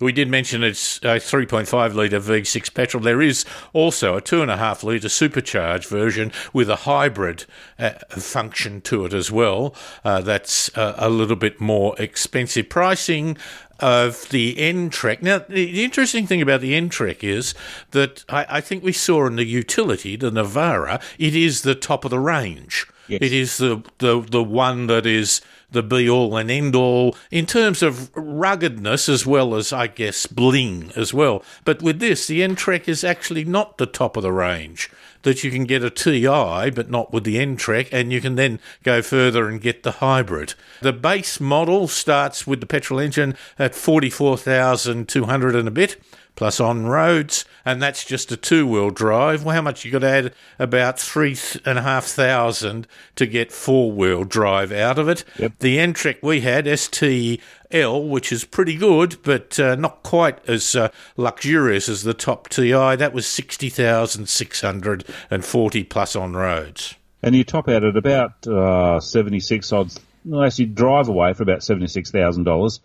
We 0.00 0.12
did 0.12 0.28
mention 0.28 0.62
it's 0.62 0.98
a 0.98 1.18
3.5 1.18 1.94
litre 1.94 2.20
V6 2.20 2.72
petrol. 2.72 3.02
There 3.02 3.22
is 3.22 3.44
also 3.72 4.16
a 4.16 4.22
2.5 4.22 4.82
litre 4.82 5.08
supercharged 5.08 5.88
version 5.88 6.32
with 6.52 6.70
a 6.70 6.76
hybrid 6.76 7.44
uh, 7.78 7.90
function 8.10 8.80
to 8.82 9.04
it 9.06 9.12
as 9.12 9.32
well. 9.32 9.74
Uh, 10.04 10.20
that's 10.20 10.76
uh, 10.76 10.94
a 10.98 11.08
little 11.08 11.36
bit 11.36 11.60
more 11.60 11.94
expensive. 11.98 12.68
Pricing 12.68 13.36
of 13.80 14.28
the 14.30 14.58
N-Trek. 14.58 15.22
Now, 15.22 15.38
the 15.48 15.84
interesting 15.84 16.26
thing 16.26 16.42
about 16.42 16.60
the 16.60 16.74
N-Trek 16.74 17.22
is 17.22 17.54
that 17.92 18.24
I, 18.28 18.46
I 18.48 18.60
think 18.60 18.82
we 18.82 18.92
saw 18.92 19.26
in 19.26 19.36
the 19.36 19.44
utility, 19.44 20.16
the 20.16 20.30
Navara, 20.30 21.00
it 21.18 21.36
is 21.36 21.62
the 21.62 21.74
top 21.74 22.04
of 22.04 22.10
the 22.10 22.18
range. 22.18 22.86
Yes. 23.08 23.20
It 23.22 23.32
is 23.32 23.58
the, 23.58 23.82
the 23.98 24.20
the 24.20 24.44
one 24.44 24.86
that 24.86 25.06
is 25.06 25.40
the 25.70 25.82
be 25.82 26.08
all 26.08 26.36
and 26.36 26.50
end 26.50 26.74
all 26.74 27.16
in 27.30 27.46
terms 27.46 27.82
of 27.82 28.10
ruggedness 28.14 29.08
as 29.08 29.26
well 29.26 29.54
as 29.54 29.72
I 29.72 29.86
guess 29.86 30.26
bling 30.26 30.92
as 30.96 31.12
well. 31.12 31.42
But 31.64 31.82
with 31.82 32.00
this, 32.00 32.26
the 32.26 32.42
N-Trek 32.42 32.88
is 32.88 33.04
actually 33.04 33.44
not 33.44 33.76
the 33.76 33.86
top 33.86 34.16
of 34.16 34.22
the 34.22 34.32
range. 34.32 34.90
That 35.22 35.42
you 35.42 35.50
can 35.50 35.64
get 35.64 35.82
a 35.82 35.90
TI, 35.90 36.70
but 36.70 36.90
not 36.90 37.12
with 37.12 37.24
the 37.24 37.38
N-Trek, 37.40 37.88
and 37.90 38.12
you 38.12 38.20
can 38.20 38.36
then 38.36 38.60
go 38.84 39.02
further 39.02 39.48
and 39.48 39.60
get 39.60 39.82
the 39.82 39.92
hybrid. 39.92 40.54
The 40.80 40.92
base 40.92 41.40
model 41.40 41.88
starts 41.88 42.46
with 42.46 42.60
the 42.60 42.66
petrol 42.66 43.00
engine 43.00 43.36
at 43.58 43.74
forty 43.74 44.10
four 44.10 44.38
thousand 44.38 45.08
two 45.08 45.24
hundred 45.24 45.56
and 45.56 45.66
a 45.66 45.72
bit 45.72 46.00
plus 46.38 46.60
on 46.60 46.86
roads, 46.86 47.44
and 47.64 47.82
that's 47.82 48.04
just 48.04 48.30
a 48.30 48.36
two 48.36 48.64
wheel 48.64 48.90
drive. 48.90 49.44
Well, 49.44 49.56
how 49.56 49.60
much 49.60 49.84
you 49.84 49.90
got 49.90 49.98
to 49.98 50.08
add? 50.08 50.34
About 50.60 50.96
three 51.00 51.36
and 51.64 51.80
a 51.80 51.82
half 51.82 52.04
thousand 52.04 52.86
to 53.16 53.26
get 53.26 53.50
four 53.50 53.90
wheel 53.90 54.22
drive 54.22 54.70
out 54.70 55.00
of 55.00 55.08
it. 55.08 55.24
Yep. 55.36 55.54
The 55.58 55.80
N-Trek 55.80 56.18
we 56.22 56.42
had 56.42 56.66
STL, 56.66 58.08
which 58.08 58.30
is 58.30 58.44
pretty 58.44 58.76
good, 58.76 59.16
but 59.24 59.58
uh, 59.58 59.74
not 59.74 60.04
quite 60.04 60.38
as 60.48 60.76
uh, 60.76 60.90
luxurious 61.16 61.88
as 61.88 62.04
the 62.04 62.14
top 62.14 62.48
TI. 62.48 62.94
That 62.94 63.12
was 63.12 63.26
sixty 63.26 63.68
thousand 63.68 64.28
six 64.28 64.60
hundred 64.60 65.04
and 65.32 65.44
forty 65.44 65.82
plus 65.82 66.14
on 66.14 66.34
roads. 66.34 66.94
And 67.20 67.34
you 67.34 67.42
top 67.42 67.68
out 67.68 67.82
at 67.82 67.96
about 67.96 68.46
uh, 68.46 69.00
seventy 69.00 69.40
six 69.40 69.72
odds. 69.72 69.98
Well, 70.24 70.44
actually, 70.44 70.66
drive 70.66 71.08
away 71.08 71.32
for 71.32 71.42
about 71.42 71.64
seventy 71.64 71.88
six 71.88 72.12
thousand 72.12 72.44
dollars 72.44 72.78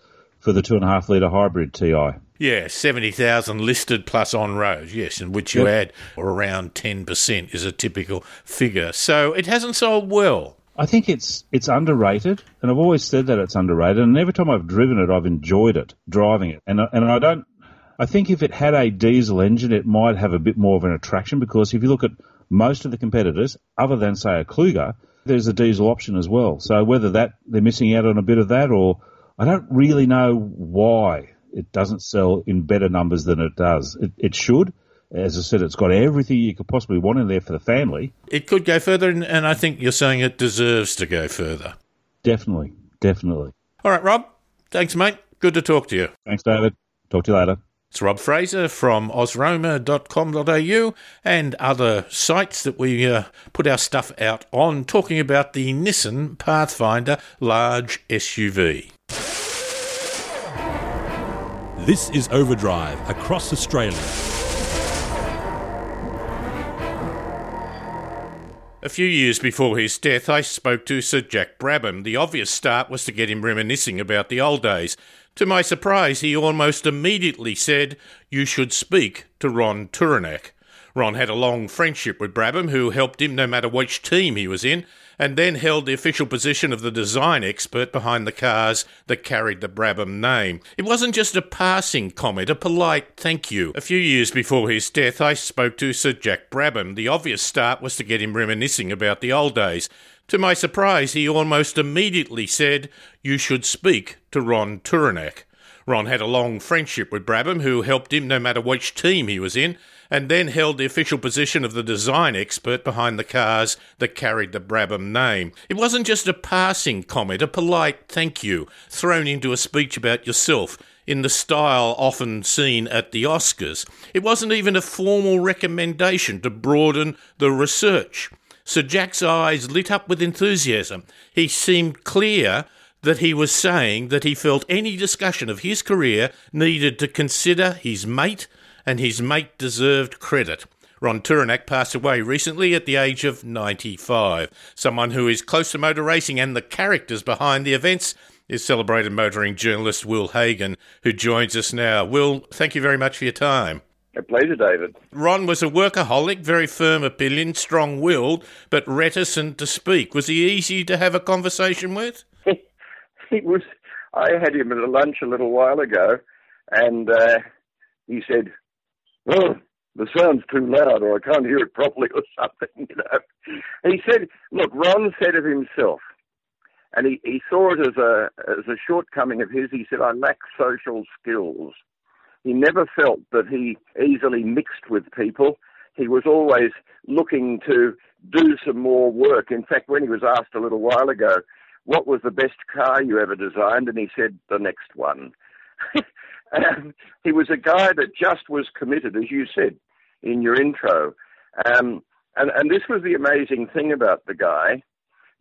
for 0.43 0.51
the 0.51 0.61
two 0.61 0.75
and 0.75 0.83
a 0.83 0.87
half 0.87 1.07
litre 1.07 1.29
hybrid 1.29 1.73
TI. 1.73 2.11
Yeah, 2.37 2.67
70,000 2.67 3.61
listed 3.61 4.05
plus 4.05 4.33
on 4.33 4.55
road, 4.55 4.89
yes, 4.91 5.21
in 5.21 5.31
which 5.31 5.55
you 5.55 5.65
yep. 5.65 5.89
add 5.89 5.93
around 6.17 6.73
10% 6.73 7.53
is 7.55 7.63
a 7.63 7.71
typical 7.71 8.21
figure. 8.43 8.91
So 8.91 9.31
it 9.31 9.45
hasn't 9.45 9.77
sold 9.77 10.11
well. 10.11 10.57
I 10.75 10.85
think 10.87 11.07
it's 11.07 11.43
it's 11.51 11.67
underrated, 11.67 12.41
and 12.61 12.71
I've 12.71 12.79
always 12.79 13.03
said 13.03 13.27
that 13.27 13.37
it's 13.37 13.55
underrated. 13.55 14.01
And 14.01 14.17
every 14.17 14.33
time 14.33 14.49
I've 14.49 14.67
driven 14.67 14.97
it, 14.97 15.11
I've 15.11 15.27
enjoyed 15.27 15.77
it 15.77 15.93
driving 16.09 16.49
it. 16.49 16.63
And 16.65 16.81
and 16.91 17.05
I 17.05 17.19
don't. 17.19 17.45
I 17.99 18.07
think 18.07 18.31
if 18.31 18.41
it 18.41 18.51
had 18.51 18.73
a 18.73 18.89
diesel 18.89 19.39
engine, 19.39 19.71
it 19.71 19.85
might 19.85 20.17
have 20.17 20.33
a 20.33 20.39
bit 20.39 20.57
more 20.57 20.75
of 20.75 20.83
an 20.83 20.91
attraction 20.91 21.39
because 21.39 21.75
if 21.75 21.83
you 21.83 21.89
look 21.89 22.03
at 22.03 22.11
most 22.49 22.85
of 22.85 22.91
the 22.91 22.97
competitors, 22.97 23.55
other 23.77 23.95
than 23.95 24.15
say 24.15 24.39
a 24.39 24.45
Kluger, 24.45 24.95
there's 25.25 25.47
a 25.47 25.53
diesel 25.53 25.89
option 25.89 26.17
as 26.17 26.27
well. 26.27 26.59
So 26.59 26.83
whether 26.83 27.11
that 27.11 27.33
they're 27.45 27.61
missing 27.61 27.93
out 27.95 28.07
on 28.07 28.17
a 28.17 28.23
bit 28.23 28.39
of 28.39 28.47
that, 28.47 28.71
or 28.71 28.99
I 29.37 29.45
don't 29.45 29.65
really 29.69 30.05
know 30.05 30.35
why 30.35 31.29
it 31.53 31.71
doesn't 31.71 32.01
sell 32.01 32.43
in 32.45 32.63
better 32.63 32.89
numbers 32.89 33.23
than 33.23 33.39
it 33.39 33.55
does. 33.55 33.97
It, 33.99 34.11
it 34.17 34.35
should. 34.35 34.73
As 35.11 35.37
I 35.37 35.41
said, 35.41 35.61
it's 35.61 35.75
got 35.75 35.91
everything 35.91 36.39
you 36.39 36.55
could 36.55 36.67
possibly 36.67 36.97
want 36.97 37.19
in 37.19 37.27
there 37.27 37.41
for 37.41 37.53
the 37.53 37.59
family. 37.59 38.13
It 38.27 38.47
could 38.47 38.65
go 38.65 38.79
further, 38.79 39.09
and, 39.09 39.23
and 39.23 39.45
I 39.45 39.53
think 39.53 39.79
you're 39.79 39.91
saying 39.91 40.21
it 40.21 40.37
deserves 40.37 40.95
to 40.95 41.05
go 41.05 41.27
further. 41.27 41.75
Definitely, 42.23 42.73
definitely. 42.99 43.51
All 43.83 43.91
right, 43.91 44.03
Rob. 44.03 44.25
Thanks, 44.71 44.95
mate. 44.95 45.17
Good 45.39 45.53
to 45.53 45.61
talk 45.61 45.87
to 45.89 45.95
you. 45.95 46.09
Thanks, 46.25 46.41
David. 46.41 46.75
Talk 47.09 47.25
to 47.25 47.31
you 47.31 47.37
later. 47.37 47.57
It's 47.91 48.01
Rob 48.01 48.17
Fraser 48.17 48.67
from 48.67 49.11
osroma.com.au 49.11 50.95
and 51.23 51.55
other 51.55 52.05
sites 52.09 52.63
that 52.63 52.79
we 52.79 53.05
uh, 53.05 53.25
put 53.51 53.67
our 53.67 53.77
stuff 53.77 54.11
out 54.19 54.45
on, 54.51 54.83
talking 54.83 55.19
about 55.19 55.53
the 55.53 55.73
Nissan 55.73 56.39
Pathfinder 56.39 57.19
large 57.39 58.03
SUV. 58.07 58.89
This 61.85 62.09
is 62.11 62.29
Overdrive 62.29 63.09
across 63.09 63.51
Australia. 63.51 63.91
A 68.81 68.87
few 68.87 69.05
years 69.05 69.37
before 69.37 69.77
his 69.77 69.97
death, 69.97 70.29
I 70.29 70.39
spoke 70.39 70.85
to 70.85 71.01
Sir 71.01 71.19
Jack 71.19 71.59
Brabham. 71.59 72.05
The 72.05 72.15
obvious 72.15 72.49
start 72.49 72.89
was 72.89 73.03
to 73.03 73.11
get 73.11 73.29
him 73.29 73.43
reminiscing 73.43 73.99
about 73.99 74.29
the 74.29 74.39
old 74.39 74.63
days. 74.63 74.95
To 75.35 75.45
my 75.45 75.61
surprise, 75.61 76.21
he 76.21 76.33
almost 76.33 76.85
immediately 76.85 77.53
said, 77.53 77.97
You 78.29 78.45
should 78.45 78.71
speak 78.71 79.25
to 79.41 79.49
Ron 79.49 79.89
Tauranac. 79.89 80.51
Ron 80.95 81.15
had 81.15 81.27
a 81.27 81.35
long 81.35 81.67
friendship 81.67 82.17
with 82.17 82.33
Brabham, 82.33 82.69
who 82.69 82.91
helped 82.91 83.21
him 83.21 83.35
no 83.35 83.45
matter 83.45 83.67
which 83.67 84.01
team 84.01 84.37
he 84.37 84.47
was 84.47 84.63
in, 84.63 84.85
and 85.17 85.37
then 85.37 85.55
held 85.55 85.85
the 85.85 85.93
official 85.93 86.25
position 86.25 86.73
of 86.73 86.81
the 86.81 86.91
design 86.91 87.43
expert 87.43 87.91
behind 87.91 88.25
the 88.25 88.31
cars 88.31 88.85
that 89.07 89.23
carried 89.23 89.61
the 89.61 89.69
Brabham 89.69 90.19
name. 90.19 90.59
It 90.77 90.85
wasn't 90.85 91.15
just 91.15 91.35
a 91.35 91.41
passing 91.41 92.11
comment, 92.11 92.49
a 92.49 92.55
polite 92.55 93.17
thank 93.17 93.51
you. 93.51 93.71
A 93.75 93.81
few 93.81 93.97
years 93.97 94.31
before 94.31 94.69
his 94.69 94.89
death, 94.89 95.21
I 95.21 95.33
spoke 95.33 95.77
to 95.77 95.93
Sir 95.93 96.13
Jack 96.13 96.49
Brabham. 96.49 96.95
The 96.95 97.07
obvious 97.07 97.41
start 97.41 97.81
was 97.81 97.95
to 97.97 98.03
get 98.03 98.21
him 98.21 98.35
reminiscing 98.35 98.91
about 98.91 99.21
the 99.21 99.31
old 99.31 99.55
days. 99.55 99.89
To 100.29 100.37
my 100.37 100.53
surprise, 100.53 101.13
he 101.13 101.27
almost 101.27 101.77
immediately 101.77 102.47
said, 102.47 102.89
You 103.21 103.37
should 103.37 103.65
speak 103.65 104.17
to 104.31 104.41
Ron 104.41 104.79
Tauranac. 104.79 105.43
Ron 105.85 106.05
had 106.05 106.21
a 106.21 106.25
long 106.25 106.59
friendship 106.59 107.11
with 107.11 107.25
Brabham, 107.25 107.61
who 107.61 107.81
helped 107.81 108.13
him 108.13 108.27
no 108.27 108.39
matter 108.39 108.61
which 108.61 108.95
team 108.95 109.27
he 109.27 109.39
was 109.39 109.55
in, 109.55 109.77
and 110.09 110.29
then 110.29 110.47
held 110.47 110.77
the 110.77 110.85
official 110.85 111.17
position 111.17 111.65
of 111.65 111.73
the 111.73 111.83
design 111.83 112.35
expert 112.35 112.83
behind 112.83 113.17
the 113.17 113.23
cars 113.23 113.77
that 113.99 114.15
carried 114.15 114.51
the 114.51 114.59
Brabham 114.59 115.11
name. 115.11 115.51
It 115.69 115.77
wasn't 115.77 116.07
just 116.07 116.27
a 116.27 116.33
passing 116.33 117.03
comment, 117.03 117.41
a 117.41 117.47
polite 117.47 118.07
thank 118.07 118.43
you 118.43 118.67
thrown 118.89 119.27
into 119.27 119.51
a 119.51 119.57
speech 119.57 119.97
about 119.97 120.27
yourself 120.27 120.77
in 121.05 121.21
the 121.21 121.29
style 121.29 121.95
often 121.97 122.43
seen 122.43 122.87
at 122.87 123.11
the 123.11 123.23
Oscars. 123.23 123.87
It 124.13 124.23
wasn't 124.23 124.53
even 124.53 124.75
a 124.75 124.81
formal 124.81 125.39
recommendation 125.39 126.39
to 126.41 126.49
broaden 126.49 127.17
the 127.39 127.51
research. 127.51 128.29
Sir 128.63 128.81
Jack's 128.81 129.21
eyes 129.21 129.69
lit 129.69 129.91
up 129.91 130.07
with 130.07 130.21
enthusiasm. 130.21 131.03
He 131.33 131.47
seemed 131.47 132.05
clear 132.05 132.65
that 133.03 133.19
he 133.19 133.33
was 133.33 133.51
saying 133.51 134.07
that 134.07 134.23
he 134.23 134.33
felt 134.33 134.65
any 134.67 134.97
discussion 134.97 135.49
of 135.49 135.59
his 135.59 135.81
career 135.81 136.31
needed 136.51 136.97
to 136.99 137.07
consider 137.07 137.73
his 137.73 138.07
mate 138.07 138.47
and 138.85 138.99
his 138.99 139.21
mate 139.21 139.57
deserved 139.57 140.19
credit. 140.19 140.65
Ron 140.99 141.21
Tauranac 141.21 141.67
passed 141.67 141.93
away 141.95 142.21
recently 142.21 142.73
at 142.73 142.85
the 142.85 142.95
age 142.95 143.25
of 143.25 143.43
95. 143.43 144.49
Someone 144.73 145.11
who 145.11 145.27
is 145.27 145.41
close 145.41 145.73
to 145.73 145.77
motor 145.77 146.01
racing 146.01 146.39
and 146.39 146.55
the 146.55 146.61
characters 146.61 147.21
behind 147.21 147.65
the 147.65 147.73
events 147.73 148.15
is 148.47 148.63
celebrated 148.63 149.11
motoring 149.11 149.55
journalist 149.55 150.05
Will 150.05 150.29
Hagon, 150.29 150.77
who 151.03 151.11
joins 151.11 151.57
us 151.57 151.73
now. 151.73 152.05
Will, 152.05 152.39
thank 152.51 152.73
you 152.73 152.81
very 152.81 152.97
much 152.97 153.17
for 153.17 153.25
your 153.25 153.33
time. 153.33 153.81
A 154.15 154.21
pleasure, 154.21 154.55
David. 154.55 154.95
Ron 155.11 155.45
was 155.45 155.63
a 155.63 155.67
workaholic, 155.67 156.39
very 156.39 156.67
firm 156.67 157.03
opinion, 157.03 157.55
strong 157.55 157.99
willed, 157.99 158.45
but 158.69 158.87
reticent 158.87 159.57
to 159.57 159.67
speak. 159.67 160.13
Was 160.13 160.27
he 160.27 160.49
easy 160.49 160.85
to 160.85 160.97
have 160.97 161.15
a 161.15 161.19
conversation 161.19 161.95
with? 161.95 162.23
He 163.33 163.41
was. 163.41 163.61
I 164.13 164.29
had 164.41 164.55
him 164.55 164.71
at 164.71 164.77
a 164.77 164.89
lunch 164.89 165.17
a 165.21 165.27
little 165.27 165.51
while 165.51 165.79
ago, 165.79 166.17
and 166.71 167.09
uh, 167.09 167.39
he 168.07 168.21
said, 168.27 168.51
"Oh, 169.29 169.55
the 169.95 170.07
sound's 170.17 170.43
too 170.51 170.65
loud, 170.65 171.01
or 171.01 171.15
I 171.15 171.19
can't 171.19 171.45
hear 171.45 171.59
it 171.59 171.73
properly, 171.73 172.09
or 172.13 172.23
something." 172.39 172.87
You 172.89 172.95
know, 172.95 173.19
he 173.91 174.01
said, 174.09 174.27
"Look, 174.51 174.71
Ron 174.73 175.13
said 175.21 175.35
of 175.35 175.45
himself." 175.45 175.99
And 176.95 177.07
he, 177.07 177.19
he 177.23 177.41
saw 177.49 177.73
it 177.73 177.79
as 177.79 177.97
a 177.97 178.29
as 178.47 178.67
a 178.67 178.77
shortcoming 178.87 179.41
of 179.41 179.49
his. 179.49 179.69
He 179.71 179.85
said, 179.89 179.99
"I 180.01 180.11
lack 180.11 180.37
social 180.57 181.03
skills." 181.19 181.73
He 182.43 182.53
never 182.53 182.85
felt 182.95 183.21
that 183.31 183.47
he 183.47 183.77
easily 184.01 184.43
mixed 184.43 184.89
with 184.89 185.09
people. 185.17 185.59
He 185.95 186.07
was 186.07 186.23
always 186.25 186.71
looking 187.07 187.61
to 187.67 187.95
do 188.31 188.57
some 188.65 188.79
more 188.79 189.11
work. 189.11 189.49
In 189.49 189.63
fact, 189.63 189.87
when 189.87 190.03
he 190.03 190.09
was 190.09 190.23
asked 190.23 190.53
a 190.55 190.59
little 190.59 190.81
while 190.81 191.09
ago, 191.09 191.37
what 191.85 192.07
was 192.07 192.21
the 192.23 192.31
best 192.31 192.55
car 192.73 193.01
you 193.01 193.19
ever 193.19 193.35
designed? 193.35 193.89
And 193.89 193.97
he 193.97 194.09
said, 194.15 194.37
the 194.49 194.59
next 194.59 194.95
one. 194.95 195.33
and 196.51 196.93
he 197.23 197.31
was 197.31 197.49
a 197.49 197.57
guy 197.57 197.87
that 197.93 198.15
just 198.19 198.49
was 198.49 198.67
committed, 198.77 199.15
as 199.15 199.29
you 199.29 199.45
said 199.53 199.75
in 200.21 200.41
your 200.41 200.55
intro. 200.55 201.13
Um, 201.65 202.01
and, 202.35 202.51
and 202.55 202.71
this 202.71 202.83
was 202.89 203.03
the 203.03 203.13
amazing 203.13 203.67
thing 203.73 203.91
about 203.91 204.25
the 204.25 204.33
guy, 204.33 204.81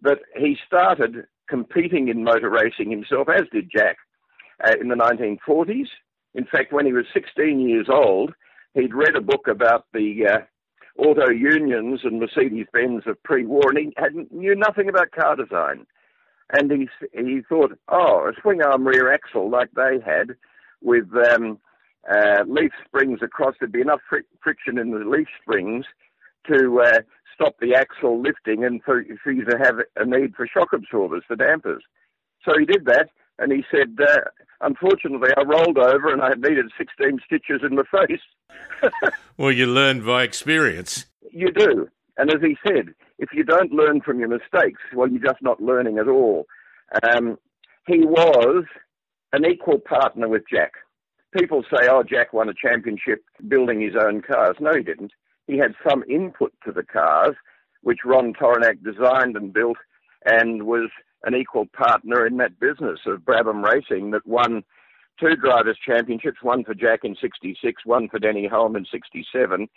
that 0.03 0.19
he 0.37 0.57
started 0.67 1.25
competing 1.49 2.09
in 2.09 2.25
motor 2.25 2.51
racing 2.51 2.91
himself, 2.91 3.29
as 3.29 3.43
did 3.53 3.71
Jack, 3.71 3.97
uh, 4.65 4.73
in 4.81 4.89
the 4.89 4.97
1940s. 4.97 5.87
In 6.35 6.45
fact, 6.45 6.73
when 6.73 6.87
he 6.87 6.93
was 6.93 7.05
16 7.15 7.69
years 7.69 7.87
old, 7.89 8.33
he'd 8.75 8.95
read 8.95 9.17
a 9.17 9.21
book 9.21 9.47
about 9.49 9.87
the 9.93 10.27
uh, 10.27 10.39
auto 10.99 11.31
unions 11.31 12.01
and 12.05 12.21
Mercedes 12.21 12.67
Benz 12.73 13.05
of 13.07 13.23
pre-war, 13.23 13.71
and 13.71 13.79
he 13.79 13.93
had, 13.97 14.13
knew 14.31 14.55
nothing 14.55 14.89
about 14.89 15.13
car 15.13 15.37
design. 15.37 15.87
And 16.51 16.71
he 16.71 16.89
he 17.13 17.41
thought, 17.49 17.79
oh, 17.89 18.29
a 18.29 18.41
swing 18.41 18.63
arm 18.63 18.87
rear 18.87 19.13
axle 19.13 19.51
like 19.51 19.71
they 19.75 19.99
had, 20.05 20.37
with 20.83 21.09
um, 21.33 21.59
uh, 22.11 22.45
leaf 22.47 22.73
springs 22.87 23.21
across, 23.23 23.55
there'd 23.59 23.73
be 23.73 23.81
enough 23.81 24.01
fr- 24.09 24.19
friction 24.43 24.79
in 24.79 24.91
the 24.91 24.99
leaf 24.99 25.29
springs 25.41 25.87
to 26.49 26.83
uh, 26.85 27.01
stop 27.35 27.55
the 27.61 27.75
axle 27.75 28.21
lifting, 28.21 28.65
and 28.65 28.83
for, 28.83 29.05
for 29.23 29.33
you 29.33 29.45
to 29.45 29.57
have 29.59 29.77
a 29.97 30.05
need 30.05 30.35
for 30.35 30.47
shock 30.47 30.73
absorbers 30.73 31.23
for 31.27 31.37
dampers. 31.37 31.85
So 32.45 32.53
he 32.59 32.65
did 32.65 32.87
that, 32.87 33.11
and 33.39 33.53
he 33.53 33.65
said, 33.71 33.97
uh, 34.01 34.21
unfortunately, 34.61 35.31
I 35.37 35.43
rolled 35.43 35.79
over 35.79 36.13
and 36.13 36.23
I 36.23 36.31
needed 36.35 36.71
16 36.77 37.21
stitches 37.25 37.61
in 37.69 37.77
the 37.77 37.85
face. 37.85 38.93
well, 39.37 39.53
you 39.53 39.67
learn 39.67 40.05
by 40.05 40.25
experience. 40.25 41.07
You 41.31 41.53
do. 41.53 41.89
And 42.17 42.31
as 42.31 42.43
he 42.43 42.57
said, 42.67 42.95
if 43.23 43.29
you 43.33 43.45
don't 43.45 43.73
learn 43.73 44.00
from 44.00 44.19
your 44.19 44.29
mistakes, 44.29 44.81
well, 44.95 45.09
you're 45.09 45.23
just 45.23 45.41
not 45.43 45.62
learning 45.62 45.99
at 45.99 46.09
all. 46.09 46.47
Um, 47.05 47.38
he 47.87 48.00
was 48.00 48.64
an 49.33 49.47
equal 49.47 49.79
partner 49.79 50.29
with 50.29 50.43
Jack. 50.52 50.73
People 51.38 51.62
say, 51.62 51.87
oh, 51.88 52.02
Jack 52.02 52.33
won 52.33 52.49
a 52.49 52.52
championship 52.52 53.25
building 53.47 53.81
his 53.81 53.95
own 53.99 54.23
cars. 54.23 54.57
No, 54.59 54.73
he 54.75 54.83
didn't. 54.83 55.12
He 55.47 55.57
had 55.57 55.75
some 55.88 56.02
input 56.11 56.52
to 56.64 56.73
the 56.73 56.83
cars, 56.83 57.37
which 57.83 58.00
Ron 58.05 58.35
Tauranac 58.35 58.83
designed 58.83 59.37
and 59.37 59.52
built, 59.52 59.79
and 60.25 60.64
was 60.64 60.91
an 61.23 61.37
equal 61.37 61.67
partner 61.67 62.26
in 62.26 62.38
that 62.38 62.59
business 62.59 62.99
of 63.07 63.21
Brabham 63.21 63.62
Racing 63.62 64.11
that 64.11 64.26
won 64.26 64.64
two 65.21 65.37
drivers' 65.37 65.79
championships, 65.87 66.38
one 66.43 66.64
for 66.64 66.75
Jack 66.75 67.00
in 67.05 67.14
66, 67.21 67.87
one 67.87 68.09
for 68.09 68.19
Denny 68.19 68.49
Hulme 68.49 68.76
in 68.76 68.87
67, 68.91 69.69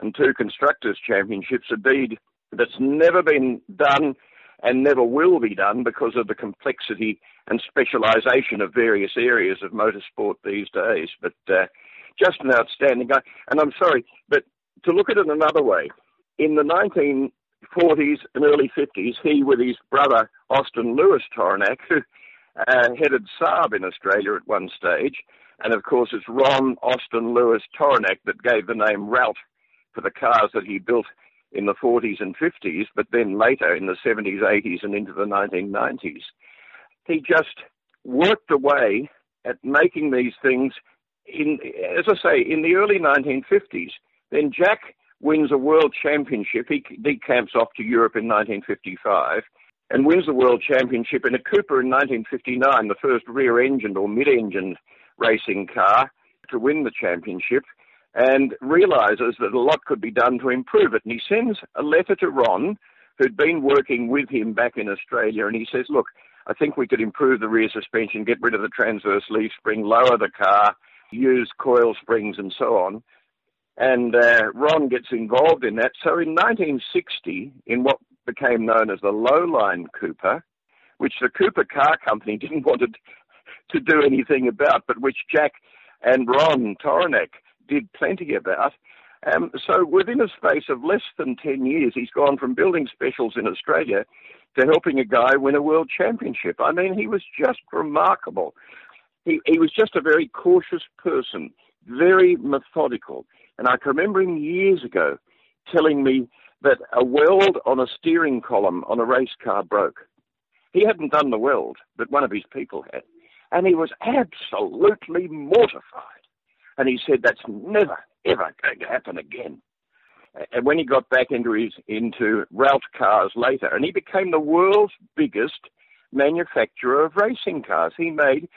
and 0.00 0.14
two 0.16 0.34
constructors' 0.34 0.98
championships, 1.06 1.68
a 1.72 1.76
deed 1.76 2.18
that's 2.52 2.78
never 2.78 3.22
been 3.22 3.60
done 3.76 4.14
and 4.62 4.82
never 4.82 5.02
will 5.02 5.38
be 5.38 5.54
done 5.54 5.84
because 5.84 6.14
of 6.16 6.26
the 6.26 6.34
complexity 6.34 7.20
and 7.48 7.62
specialisation 7.66 8.60
of 8.60 8.74
various 8.74 9.12
areas 9.16 9.58
of 9.62 9.72
motorsport 9.72 10.34
these 10.44 10.66
days. 10.70 11.08
But 11.20 11.34
uh, 11.48 11.66
just 12.18 12.40
an 12.40 12.52
outstanding 12.52 13.08
guy. 13.08 13.20
And 13.50 13.60
I'm 13.60 13.72
sorry, 13.78 14.04
but 14.28 14.42
to 14.84 14.92
look 14.92 15.10
at 15.10 15.16
it 15.16 15.28
another 15.28 15.62
way, 15.62 15.88
in 16.38 16.56
the 16.56 16.62
1940s 16.62 18.18
and 18.34 18.44
early 18.44 18.70
50s, 18.76 19.14
he 19.22 19.42
with 19.42 19.60
his 19.60 19.76
brother 19.90 20.30
Austin 20.50 20.96
Lewis 20.96 21.22
Tauranac, 21.36 21.78
who 21.88 21.98
uh, 22.66 22.88
headed 22.98 23.26
Saab 23.40 23.74
in 23.74 23.84
Australia 23.84 24.34
at 24.34 24.46
one 24.46 24.68
stage. 24.76 25.16
And 25.62 25.74
of 25.74 25.82
course, 25.82 26.10
it's 26.12 26.28
Ron 26.28 26.76
Austin 26.82 27.34
Lewis 27.34 27.62
Tauranac 27.78 28.18
that 28.26 28.42
gave 28.42 28.66
the 28.66 28.74
name 28.74 29.08
Ralt 29.08 29.36
for 29.92 30.00
the 30.00 30.10
cars 30.10 30.50
that 30.54 30.64
he 30.64 30.78
built 30.78 31.06
in 31.52 31.66
the 31.66 31.74
40s 31.74 32.20
and 32.20 32.36
50s, 32.36 32.86
but 32.94 33.06
then 33.10 33.38
later 33.38 33.74
in 33.74 33.86
the 33.86 33.96
70s, 34.04 34.40
80s, 34.42 34.82
and 34.82 34.94
into 34.94 35.12
the 35.12 35.24
1990s. 35.24 36.22
He 37.06 37.20
just 37.20 37.56
worked 38.04 38.50
away 38.50 39.10
at 39.44 39.56
making 39.62 40.10
these 40.10 40.34
things 40.42 40.72
in, 41.26 41.58
as 41.98 42.04
I 42.08 42.14
say, 42.22 42.40
in 42.40 42.62
the 42.62 42.74
early 42.74 42.98
1950s. 42.98 43.90
Then 44.30 44.50
Jack 44.56 44.80
wins 45.20 45.50
a 45.52 45.58
world 45.58 45.94
championship. 46.00 46.66
He 46.68 46.84
decamps 47.02 47.54
off 47.54 47.68
to 47.76 47.82
Europe 47.82 48.16
in 48.16 48.28
1955 48.28 49.42
and 49.90 50.06
wins 50.06 50.26
the 50.26 50.34
world 50.34 50.62
championship 50.66 51.24
in 51.26 51.34
a 51.34 51.38
Cooper 51.38 51.80
in 51.80 51.88
1959, 51.88 52.88
the 52.88 52.94
first 53.00 53.26
rear 53.26 53.60
engined 53.60 53.96
or 53.96 54.08
mid 54.08 54.28
engined 54.28 54.76
racing 55.16 55.66
car 55.72 56.10
to 56.50 56.58
win 56.58 56.84
the 56.84 56.92
championship, 57.00 57.64
and 58.18 58.56
realizes 58.60 59.36
that 59.38 59.54
a 59.54 59.60
lot 59.60 59.84
could 59.84 60.00
be 60.00 60.10
done 60.10 60.40
to 60.40 60.48
improve 60.48 60.92
it. 60.92 61.02
And 61.04 61.12
he 61.12 61.20
sends 61.28 61.60
a 61.76 61.84
letter 61.84 62.16
to 62.16 62.28
Ron, 62.28 62.76
who'd 63.16 63.36
been 63.36 63.62
working 63.62 64.08
with 64.08 64.28
him 64.28 64.52
back 64.52 64.72
in 64.76 64.88
Australia, 64.88 65.46
and 65.46 65.54
he 65.54 65.68
says, 65.70 65.86
Look, 65.88 66.06
I 66.48 66.52
think 66.52 66.76
we 66.76 66.88
could 66.88 67.00
improve 67.00 67.38
the 67.38 67.48
rear 67.48 67.68
suspension, 67.72 68.24
get 68.24 68.42
rid 68.42 68.54
of 68.54 68.60
the 68.60 68.68
transverse 68.68 69.22
leaf 69.30 69.52
spring, 69.56 69.84
lower 69.84 70.18
the 70.18 70.30
car, 70.36 70.74
use 71.12 71.48
coil 71.58 71.94
springs, 72.00 72.38
and 72.38 72.52
so 72.58 72.78
on. 72.78 73.04
And 73.76 74.16
uh, 74.16 74.50
Ron 74.52 74.88
gets 74.88 75.06
involved 75.12 75.64
in 75.64 75.76
that. 75.76 75.92
So 76.02 76.18
in 76.18 76.34
1960, 76.34 77.52
in 77.66 77.84
what 77.84 77.98
became 78.26 78.66
known 78.66 78.90
as 78.90 78.98
the 79.00 79.12
Lowline 79.12 79.84
Cooper, 79.98 80.44
which 80.96 81.14
the 81.20 81.28
Cooper 81.28 81.64
Car 81.64 81.96
Company 82.04 82.36
didn't 82.40 82.66
want 82.66 82.80
to, 82.80 82.88
to 83.70 83.78
do 83.78 84.02
anything 84.02 84.48
about, 84.48 84.82
but 84.88 85.00
which 85.00 85.18
Jack 85.32 85.52
and 86.02 86.26
Ron 86.26 86.74
Tauranac 86.82 87.28
did 87.68 87.92
plenty 87.92 88.34
about. 88.34 88.72
Um, 89.32 89.50
so 89.66 89.84
within 89.84 90.20
a 90.20 90.28
space 90.28 90.64
of 90.68 90.84
less 90.84 91.02
than 91.18 91.36
10 91.36 91.66
years, 91.66 91.92
he's 91.94 92.10
gone 92.10 92.38
from 92.38 92.54
building 92.54 92.88
specials 92.92 93.34
in 93.36 93.46
Australia 93.46 94.04
to 94.58 94.66
helping 94.66 94.98
a 94.98 95.04
guy 95.04 95.36
win 95.36 95.54
a 95.54 95.62
world 95.62 95.90
championship. 95.94 96.56
I 96.60 96.72
mean, 96.72 96.96
he 96.96 97.06
was 97.06 97.22
just 97.38 97.60
remarkable. 97.72 98.54
He, 99.24 99.40
he 99.46 99.58
was 99.58 99.72
just 99.76 99.96
a 99.96 100.00
very 100.00 100.28
cautious 100.28 100.82
person, 100.98 101.50
very 101.86 102.36
methodical. 102.36 103.26
And 103.58 103.66
I 103.68 103.76
can 103.76 103.96
remember 103.96 104.22
him 104.22 104.36
years 104.36 104.84
ago 104.84 105.18
telling 105.74 106.02
me 106.02 106.28
that 106.62 106.78
a 106.92 107.04
weld 107.04 107.58
on 107.66 107.80
a 107.80 107.86
steering 107.98 108.40
column 108.40 108.84
on 108.88 109.00
a 109.00 109.04
race 109.04 109.34
car 109.42 109.62
broke. 109.62 110.00
He 110.72 110.84
hadn't 110.84 111.12
done 111.12 111.30
the 111.30 111.38
weld, 111.38 111.76
but 111.96 112.10
one 112.10 112.24
of 112.24 112.30
his 112.30 112.44
people 112.52 112.84
had. 112.92 113.02
And 113.50 113.66
he 113.66 113.74
was 113.74 113.90
absolutely 114.02 115.28
mortified. 115.28 116.17
And 116.78 116.88
he 116.88 116.98
said, 117.06 117.20
that's 117.22 117.42
never, 117.46 117.98
ever 118.24 118.54
going 118.62 118.78
to 118.78 118.86
happen 118.86 119.18
again. 119.18 119.60
And 120.52 120.64
when 120.64 120.78
he 120.78 120.84
got 120.84 121.08
back 121.10 121.26
into 121.30 121.52
his 121.52 121.72
into 121.88 122.44
Ralt 122.52 122.82
cars 122.96 123.32
later, 123.34 123.66
and 123.66 123.84
he 123.84 123.90
became 123.90 124.30
the 124.30 124.38
world's 124.38 124.92
biggest 125.16 125.68
manufacturer 126.12 127.04
of 127.04 127.16
racing 127.16 127.62
cars. 127.62 127.92
He 127.96 128.10
made 128.10 128.48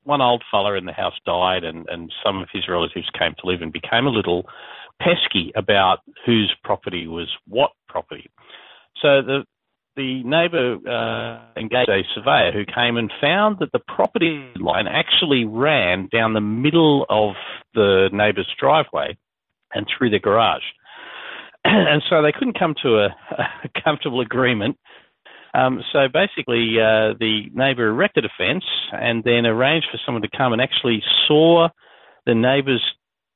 one 0.03 0.21
old 0.21 0.43
fella 0.51 0.73
in 0.75 0.85
the 0.85 0.93
house 0.93 1.15
died, 1.25 1.63
and 1.63 1.87
and 1.89 2.13
some 2.23 2.41
of 2.41 2.49
his 2.53 2.67
relatives 2.67 3.09
came 3.17 3.33
to 3.39 3.47
live 3.47 3.61
and 3.61 3.73
became 3.73 4.05
a 4.05 4.11
little 4.11 4.45
pesky 4.99 5.51
about 5.55 5.99
whose 6.25 6.53
property 6.63 7.07
was 7.07 7.27
what 7.47 7.71
property. 7.87 8.29
So 9.01 9.21
the 9.21 9.45
the 10.01 10.23
neighbour 10.23 10.77
uh, 10.89 11.59
engaged 11.59 11.89
a 11.89 12.01
surveyor 12.15 12.51
who 12.51 12.65
came 12.65 12.97
and 12.97 13.11
found 13.21 13.57
that 13.59 13.71
the 13.71 13.79
property 13.79 14.49
line 14.59 14.87
actually 14.87 15.45
ran 15.45 16.09
down 16.11 16.33
the 16.33 16.41
middle 16.41 17.05
of 17.07 17.35
the 17.75 18.09
neighbour's 18.11 18.47
driveway 18.59 19.15
and 19.75 19.85
through 19.85 20.09
the 20.09 20.17
garage. 20.17 20.63
and 21.65 22.01
so 22.09 22.23
they 22.23 22.31
couldn't 22.31 22.57
come 22.57 22.73
to 22.81 22.97
a, 22.97 23.15
a 23.63 23.81
comfortable 23.83 24.21
agreement. 24.21 24.75
Um, 25.53 25.83
so 25.93 26.07
basically, 26.11 26.77
uh, 26.79 27.13
the 27.19 27.43
neighbour 27.53 27.89
erected 27.89 28.25
a 28.25 28.29
fence 28.37 28.63
and 28.91 29.23
then 29.23 29.45
arranged 29.45 29.87
for 29.91 29.99
someone 30.03 30.23
to 30.23 30.29
come 30.35 30.51
and 30.51 30.61
actually 30.61 31.03
saw 31.27 31.67
the 32.25 32.33
neighbour's 32.33 32.83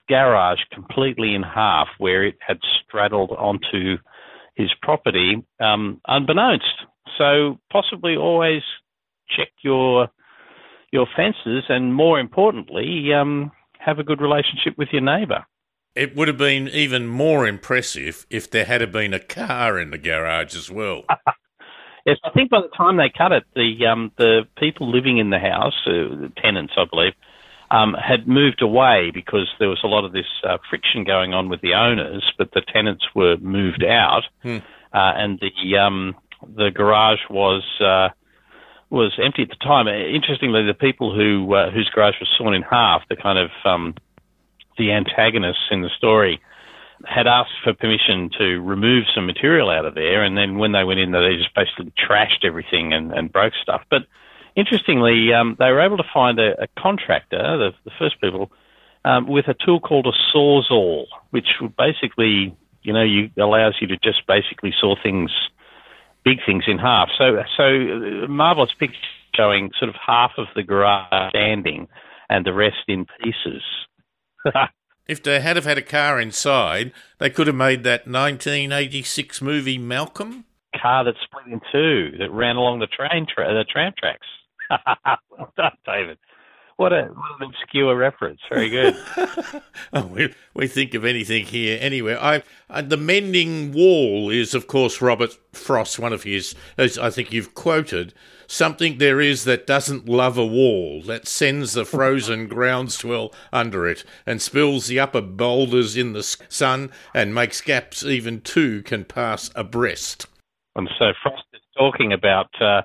garage 0.09 0.59
completely 0.73 1.35
in 1.35 1.43
half 1.43 1.87
where 1.99 2.23
it 2.25 2.35
had 2.39 2.57
straddled 2.87 3.31
onto 3.31 3.97
his 4.55 4.71
property 4.81 5.45
um, 5.59 6.01
unbeknownst. 6.07 6.65
So 7.17 7.59
possibly 7.71 8.15
always 8.15 8.61
check 9.35 9.49
your 9.61 10.09
your 10.91 11.07
fences, 11.15 11.65
and 11.67 11.93
more 11.93 12.19
importantly, 12.19 13.11
um, 13.13 13.51
have 13.79 13.99
a 13.99 14.03
good 14.03 14.21
relationship 14.21 14.77
with 14.77 14.89
your 14.91 15.01
neighbour. 15.01 15.45
It 15.95 16.15
would 16.15 16.27
have 16.27 16.37
been 16.37 16.67
even 16.69 17.07
more 17.07 17.47
impressive 17.47 18.25
if 18.29 18.49
there 18.49 18.65
had 18.65 18.91
been 18.91 19.13
a 19.13 19.19
car 19.19 19.79
in 19.79 19.91
the 19.91 19.97
garage 19.97 20.55
as 20.55 20.69
well. 20.69 21.03
yes, 22.05 22.17
I 22.23 22.29
think 22.31 22.49
by 22.49 22.61
the 22.61 22.75
time 22.75 22.97
they 22.97 23.11
cut 23.15 23.31
it, 23.31 23.43
the 23.55 23.85
um, 23.87 24.11
the 24.17 24.41
people 24.57 24.91
living 24.91 25.17
in 25.17 25.29
the 25.29 25.39
house, 25.39 25.75
uh, 25.85 25.91
the 25.91 26.31
tenants, 26.41 26.73
I 26.77 26.83
believe, 26.89 27.13
um, 27.71 27.93
had 27.93 28.27
moved 28.27 28.61
away 28.61 29.11
because 29.13 29.49
there 29.59 29.69
was 29.69 29.79
a 29.83 29.87
lot 29.87 30.05
of 30.05 30.11
this 30.11 30.27
uh, 30.47 30.57
friction 30.69 31.03
going 31.03 31.33
on 31.33 31.49
with 31.49 31.61
the 31.61 31.73
owners, 31.73 32.23
but 32.37 32.51
the 32.53 32.61
tenants 32.61 33.05
were 33.15 33.37
moved 33.37 33.83
out, 33.83 34.23
hmm. 34.43 34.57
uh, 34.93 35.13
and 35.15 35.39
the 35.39 35.77
um, 35.77 36.15
the 36.55 36.69
garage 36.69 37.19
was 37.29 37.63
uh, 37.81 38.09
was 38.89 39.13
empty 39.23 39.43
at 39.43 39.49
the 39.49 39.55
time. 39.55 39.87
Interestingly, 39.87 40.65
the 40.65 40.73
people 40.73 41.13
who 41.13 41.53
uh, 41.53 41.71
whose 41.71 41.89
garage 41.93 42.15
was 42.19 42.29
sawn 42.37 42.53
in 42.53 42.61
half, 42.61 43.01
the 43.09 43.15
kind 43.15 43.39
of 43.39 43.49
um, 43.65 43.95
the 44.77 44.91
antagonists 44.91 45.67
in 45.71 45.81
the 45.81 45.89
story, 45.97 46.39
had 47.03 47.27
asked 47.27 47.51
for 47.63 47.73
permission 47.73 48.29
to 48.37 48.61
remove 48.61 49.05
some 49.13 49.25
material 49.25 49.69
out 49.69 49.85
of 49.85 49.95
there, 49.95 50.23
and 50.23 50.37
then 50.37 50.57
when 50.57 50.71
they 50.71 50.83
went 50.83 50.99
in, 50.99 51.11
they 51.11 51.35
just 51.37 51.53
basically 51.55 51.91
trashed 51.97 52.45
everything 52.45 52.93
and, 52.93 53.11
and 53.11 53.31
broke 53.31 53.53
stuff. 53.61 53.81
But 53.89 54.03
interestingly, 54.55 55.33
um, 55.33 55.55
they 55.59 55.71
were 55.71 55.81
able 55.81 55.97
to 55.97 56.03
find 56.13 56.39
a, 56.39 56.63
a 56.63 56.67
contractor, 56.77 57.37
the, 57.57 57.71
the, 57.83 57.91
first 57.99 58.19
people, 58.21 58.51
um, 59.03 59.27
with 59.27 59.47
a 59.47 59.55
tool 59.65 59.79
called 59.79 60.07
a 60.07 60.35
sawzall, 60.35 61.05
which 61.31 61.47
basically, 61.77 62.55
you 62.83 62.93
know, 62.93 63.03
you, 63.03 63.29
allows 63.37 63.75
you 63.79 63.87
to 63.87 63.97
just 63.97 64.25
basically 64.27 64.73
saw 64.79 64.95
things, 65.01 65.31
big 66.23 66.39
things 66.45 66.63
in 66.67 66.77
half. 66.77 67.09
So, 67.17 67.43
so 67.57 67.63
uh, 67.63 68.27
marvelous 68.27 68.71
picture 68.79 68.97
showing 69.35 69.71
sort 69.77 69.89
of 69.89 69.95
half 69.95 70.31
of 70.37 70.47
the 70.55 70.63
garage 70.63 71.29
standing 71.29 71.87
and 72.29 72.45
the 72.45 72.53
rest 72.53 72.77
in 72.87 73.05
pieces. 73.21 73.63
if 75.07 75.21
they 75.21 75.41
had 75.41 75.55
have 75.55 75.65
had 75.65 75.77
a 75.77 75.83
car 75.83 76.19
inside, 76.19 76.93
they 77.19 77.29
could 77.29 77.47
have 77.47 77.55
made 77.55 77.83
that 77.83 78.07
1986 78.07 79.41
movie 79.41 79.77
Malcolm 79.77 80.45
car 80.81 81.03
that 81.05 81.15
split 81.23 81.45
in 81.51 81.61
two 81.71 82.17
that 82.19 82.31
ran 82.31 82.55
along 82.55 82.79
the 82.79 82.87
train 82.87 83.25
tra- 83.25 83.53
the 83.53 83.63
tram 83.63 83.93
tracks. 83.97 84.27
well 85.29 85.53
done, 85.57 85.77
David. 85.85 86.17
What 86.77 86.91
a 86.91 87.03
what 87.03 87.41
an 87.41 87.47
obscure 87.47 87.95
reference. 87.95 88.41
Very 88.49 88.69
good. 88.69 88.97
oh, 89.93 90.07
we, 90.07 90.33
we 90.53 90.67
think 90.67 90.93
of 90.93 91.05
anything 91.05 91.45
here. 91.45 91.77
Anyway, 91.79 92.17
I, 92.19 92.43
uh, 92.69 92.81
the 92.81 92.97
mending 92.97 93.71
wall 93.71 94.29
is, 94.29 94.53
of 94.53 94.67
course, 94.67 95.01
Robert 95.01 95.37
Frost. 95.53 95.99
One 95.99 96.11
of 96.11 96.23
his, 96.23 96.53
as 96.77 96.97
I 96.97 97.11
think 97.11 97.31
you've 97.31 97.53
quoted, 97.53 98.13
something 98.45 98.97
there 98.97 99.21
is 99.21 99.45
that 99.45 99.65
doesn't 99.65 100.09
love 100.09 100.37
a 100.37 100.45
wall 100.45 101.01
that 101.03 101.29
sends 101.29 101.73
the 101.73 101.85
frozen 101.85 102.47
groundswell 102.49 103.33
under 103.53 103.87
it 103.87 104.03
and 104.25 104.41
spills 104.41 104.87
the 104.87 104.99
upper 104.99 105.21
boulders 105.21 105.95
in 105.95 106.11
the 106.11 106.23
sun 106.23 106.91
and 107.13 107.33
makes 107.33 107.61
gaps 107.61 108.03
even 108.03 108.41
two 108.41 108.81
can 108.83 109.05
pass 109.05 109.49
abreast. 109.55 110.25
And 110.75 110.89
so 110.99 111.13
Frost 111.23 111.43
is 111.53 111.61
talking 111.77 112.11
about. 112.11 112.49
Uh, 112.61 112.81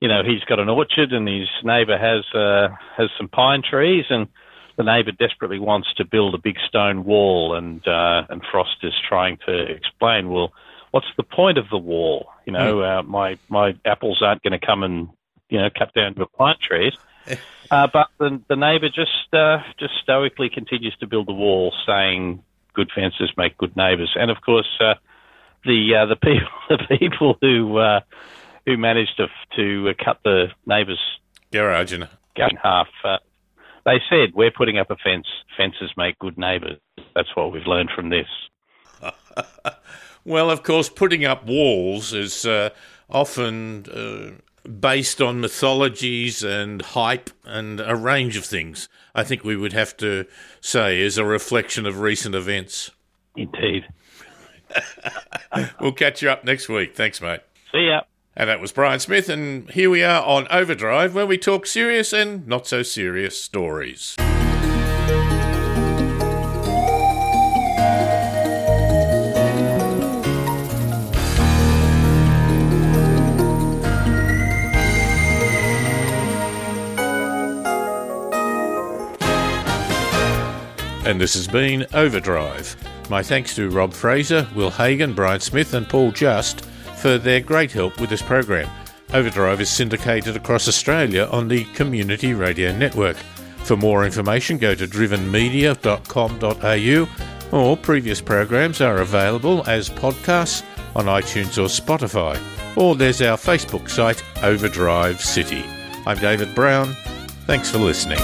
you 0.00 0.08
know, 0.08 0.22
he's 0.24 0.44
got 0.44 0.58
an 0.58 0.68
orchard 0.68 1.12
and 1.12 1.26
his 1.28 1.48
neighbour 1.64 1.98
has 1.98 2.24
uh, 2.34 2.68
has 2.96 3.10
some 3.16 3.28
pine 3.28 3.62
trees, 3.62 4.04
and 4.10 4.28
the 4.76 4.84
neighbour 4.84 5.12
desperately 5.12 5.58
wants 5.58 5.92
to 5.94 6.04
build 6.04 6.34
a 6.34 6.38
big 6.38 6.56
stone 6.68 7.04
wall, 7.04 7.54
and 7.54 7.86
uh, 7.86 8.24
and 8.28 8.42
Frost 8.50 8.78
is 8.82 8.94
trying 9.08 9.38
to 9.46 9.52
explain, 9.52 10.30
well, 10.30 10.52
what's 10.90 11.06
the 11.16 11.22
point 11.22 11.58
of 11.58 11.68
the 11.70 11.78
wall? 11.78 12.28
You 12.44 12.52
know, 12.52 12.76
mm. 12.76 12.98
uh, 12.98 13.02
my 13.02 13.38
my 13.48 13.74
apples 13.84 14.22
aren't 14.22 14.42
going 14.42 14.58
to 14.58 14.64
come 14.64 14.82
and 14.82 15.08
you 15.48 15.58
know 15.58 15.70
cut 15.76 15.94
down 15.94 16.14
the 16.16 16.26
pine 16.26 16.56
trees. 16.60 16.94
Uh, 17.68 17.88
but 17.92 18.06
the, 18.18 18.40
the 18.48 18.54
neighbour 18.54 18.88
just 18.88 19.34
uh, 19.34 19.58
just 19.76 19.92
stoically 20.00 20.48
continues 20.48 20.96
to 21.00 21.06
build 21.08 21.26
the 21.26 21.32
wall, 21.32 21.74
saying, 21.84 22.40
"Good 22.74 22.92
fences 22.94 23.32
make 23.36 23.58
good 23.58 23.76
neighbours." 23.76 24.12
And 24.14 24.30
of 24.30 24.40
course, 24.40 24.68
uh, 24.78 24.94
the 25.64 25.96
uh, 25.96 26.06
the 26.06 26.14
people 26.22 26.48
the 26.68 26.98
people 26.98 27.38
who 27.40 27.76
uh, 27.78 28.00
who 28.66 28.76
managed 28.76 29.16
to 29.16 29.28
to 29.56 29.90
uh, 29.90 30.04
cut 30.04 30.18
the 30.24 30.48
neighbour's 30.66 31.00
garage 31.52 31.92
in, 31.92 32.02
in 32.02 32.56
half. 32.62 32.88
Uh, 33.04 33.18
they 33.84 34.00
said, 34.10 34.34
"We're 34.34 34.50
putting 34.50 34.78
up 34.78 34.90
a 34.90 34.96
fence. 34.96 35.26
Fences 35.56 35.92
make 35.96 36.18
good 36.18 36.36
neighbours. 36.36 36.78
That's 37.14 37.34
what 37.34 37.52
we've 37.52 37.66
learned 37.66 37.90
from 37.94 38.10
this. 38.10 38.26
well, 40.24 40.50
of 40.50 40.62
course, 40.62 40.88
putting 40.88 41.24
up 41.24 41.46
walls 41.46 42.12
is 42.12 42.44
uh, 42.44 42.70
often 43.08 43.86
uh, 43.86 44.68
based 44.68 45.22
on 45.22 45.40
mythologies 45.40 46.42
and 46.42 46.82
hype 46.82 47.30
and 47.44 47.80
a 47.80 47.94
range 47.94 48.36
of 48.36 48.44
things. 48.44 48.88
I 49.14 49.22
think 49.24 49.44
we 49.44 49.56
would 49.56 49.72
have 49.72 49.96
to 49.98 50.26
say 50.60 51.00
is 51.00 51.16
a 51.16 51.24
reflection 51.24 51.86
of 51.86 52.00
recent 52.00 52.34
events. 52.34 52.90
Indeed. 53.36 53.86
we'll 55.80 55.92
catch 55.92 56.22
you 56.22 56.30
up 56.30 56.44
next 56.44 56.68
week. 56.68 56.94
Thanks, 56.94 57.20
mate. 57.20 57.40
See 57.72 57.86
ya. 57.86 58.00
And 58.38 58.50
that 58.50 58.60
was 58.60 58.70
Brian 58.70 59.00
Smith, 59.00 59.30
and 59.30 59.70
here 59.70 59.88
we 59.88 60.04
are 60.04 60.22
on 60.22 60.46
Overdrive, 60.50 61.14
where 61.14 61.24
we 61.24 61.38
talk 61.38 61.64
serious 61.66 62.12
and 62.12 62.46
not 62.46 62.66
so 62.66 62.82
serious 62.82 63.42
stories. 63.42 64.14
And 81.06 81.18
this 81.18 81.32
has 81.32 81.48
been 81.48 81.86
Overdrive. 81.94 82.76
My 83.08 83.22
thanks 83.22 83.54
to 83.54 83.70
Rob 83.70 83.94
Fraser, 83.94 84.46
Will 84.54 84.70
Hagon, 84.70 85.14
Brian 85.14 85.40
Smith, 85.40 85.72
and 85.72 85.88
Paul 85.88 86.10
Just 86.10 86.65
for 86.96 87.18
their 87.18 87.40
great 87.40 87.72
help 87.72 88.00
with 88.00 88.10
this 88.10 88.22
program. 88.22 88.68
Overdrive 89.14 89.60
is 89.60 89.70
syndicated 89.70 90.34
across 90.36 90.68
Australia 90.68 91.28
on 91.30 91.48
the 91.48 91.64
Community 91.74 92.34
Radio 92.34 92.76
Network. 92.76 93.16
For 93.58 93.76
more 93.76 94.04
information, 94.04 94.58
go 94.58 94.74
to 94.74 94.86
drivenmedia.com.au 94.86 97.26
or 97.52 97.76
previous 97.76 98.20
programs 98.20 98.80
are 98.80 98.98
available 98.98 99.62
as 99.68 99.88
podcasts 99.88 100.64
on 100.94 101.06
iTunes 101.06 101.58
or 101.58 101.68
Spotify. 101.68 102.40
Or 102.76 102.96
there's 102.96 103.22
our 103.22 103.36
Facebook 103.36 103.88
site, 103.88 104.22
Overdrive 104.42 105.20
City. 105.20 105.64
I'm 106.06 106.18
David 106.18 106.54
Brown. 106.54 106.94
Thanks 107.46 107.70
for 107.70 107.78
listening. 107.78 108.18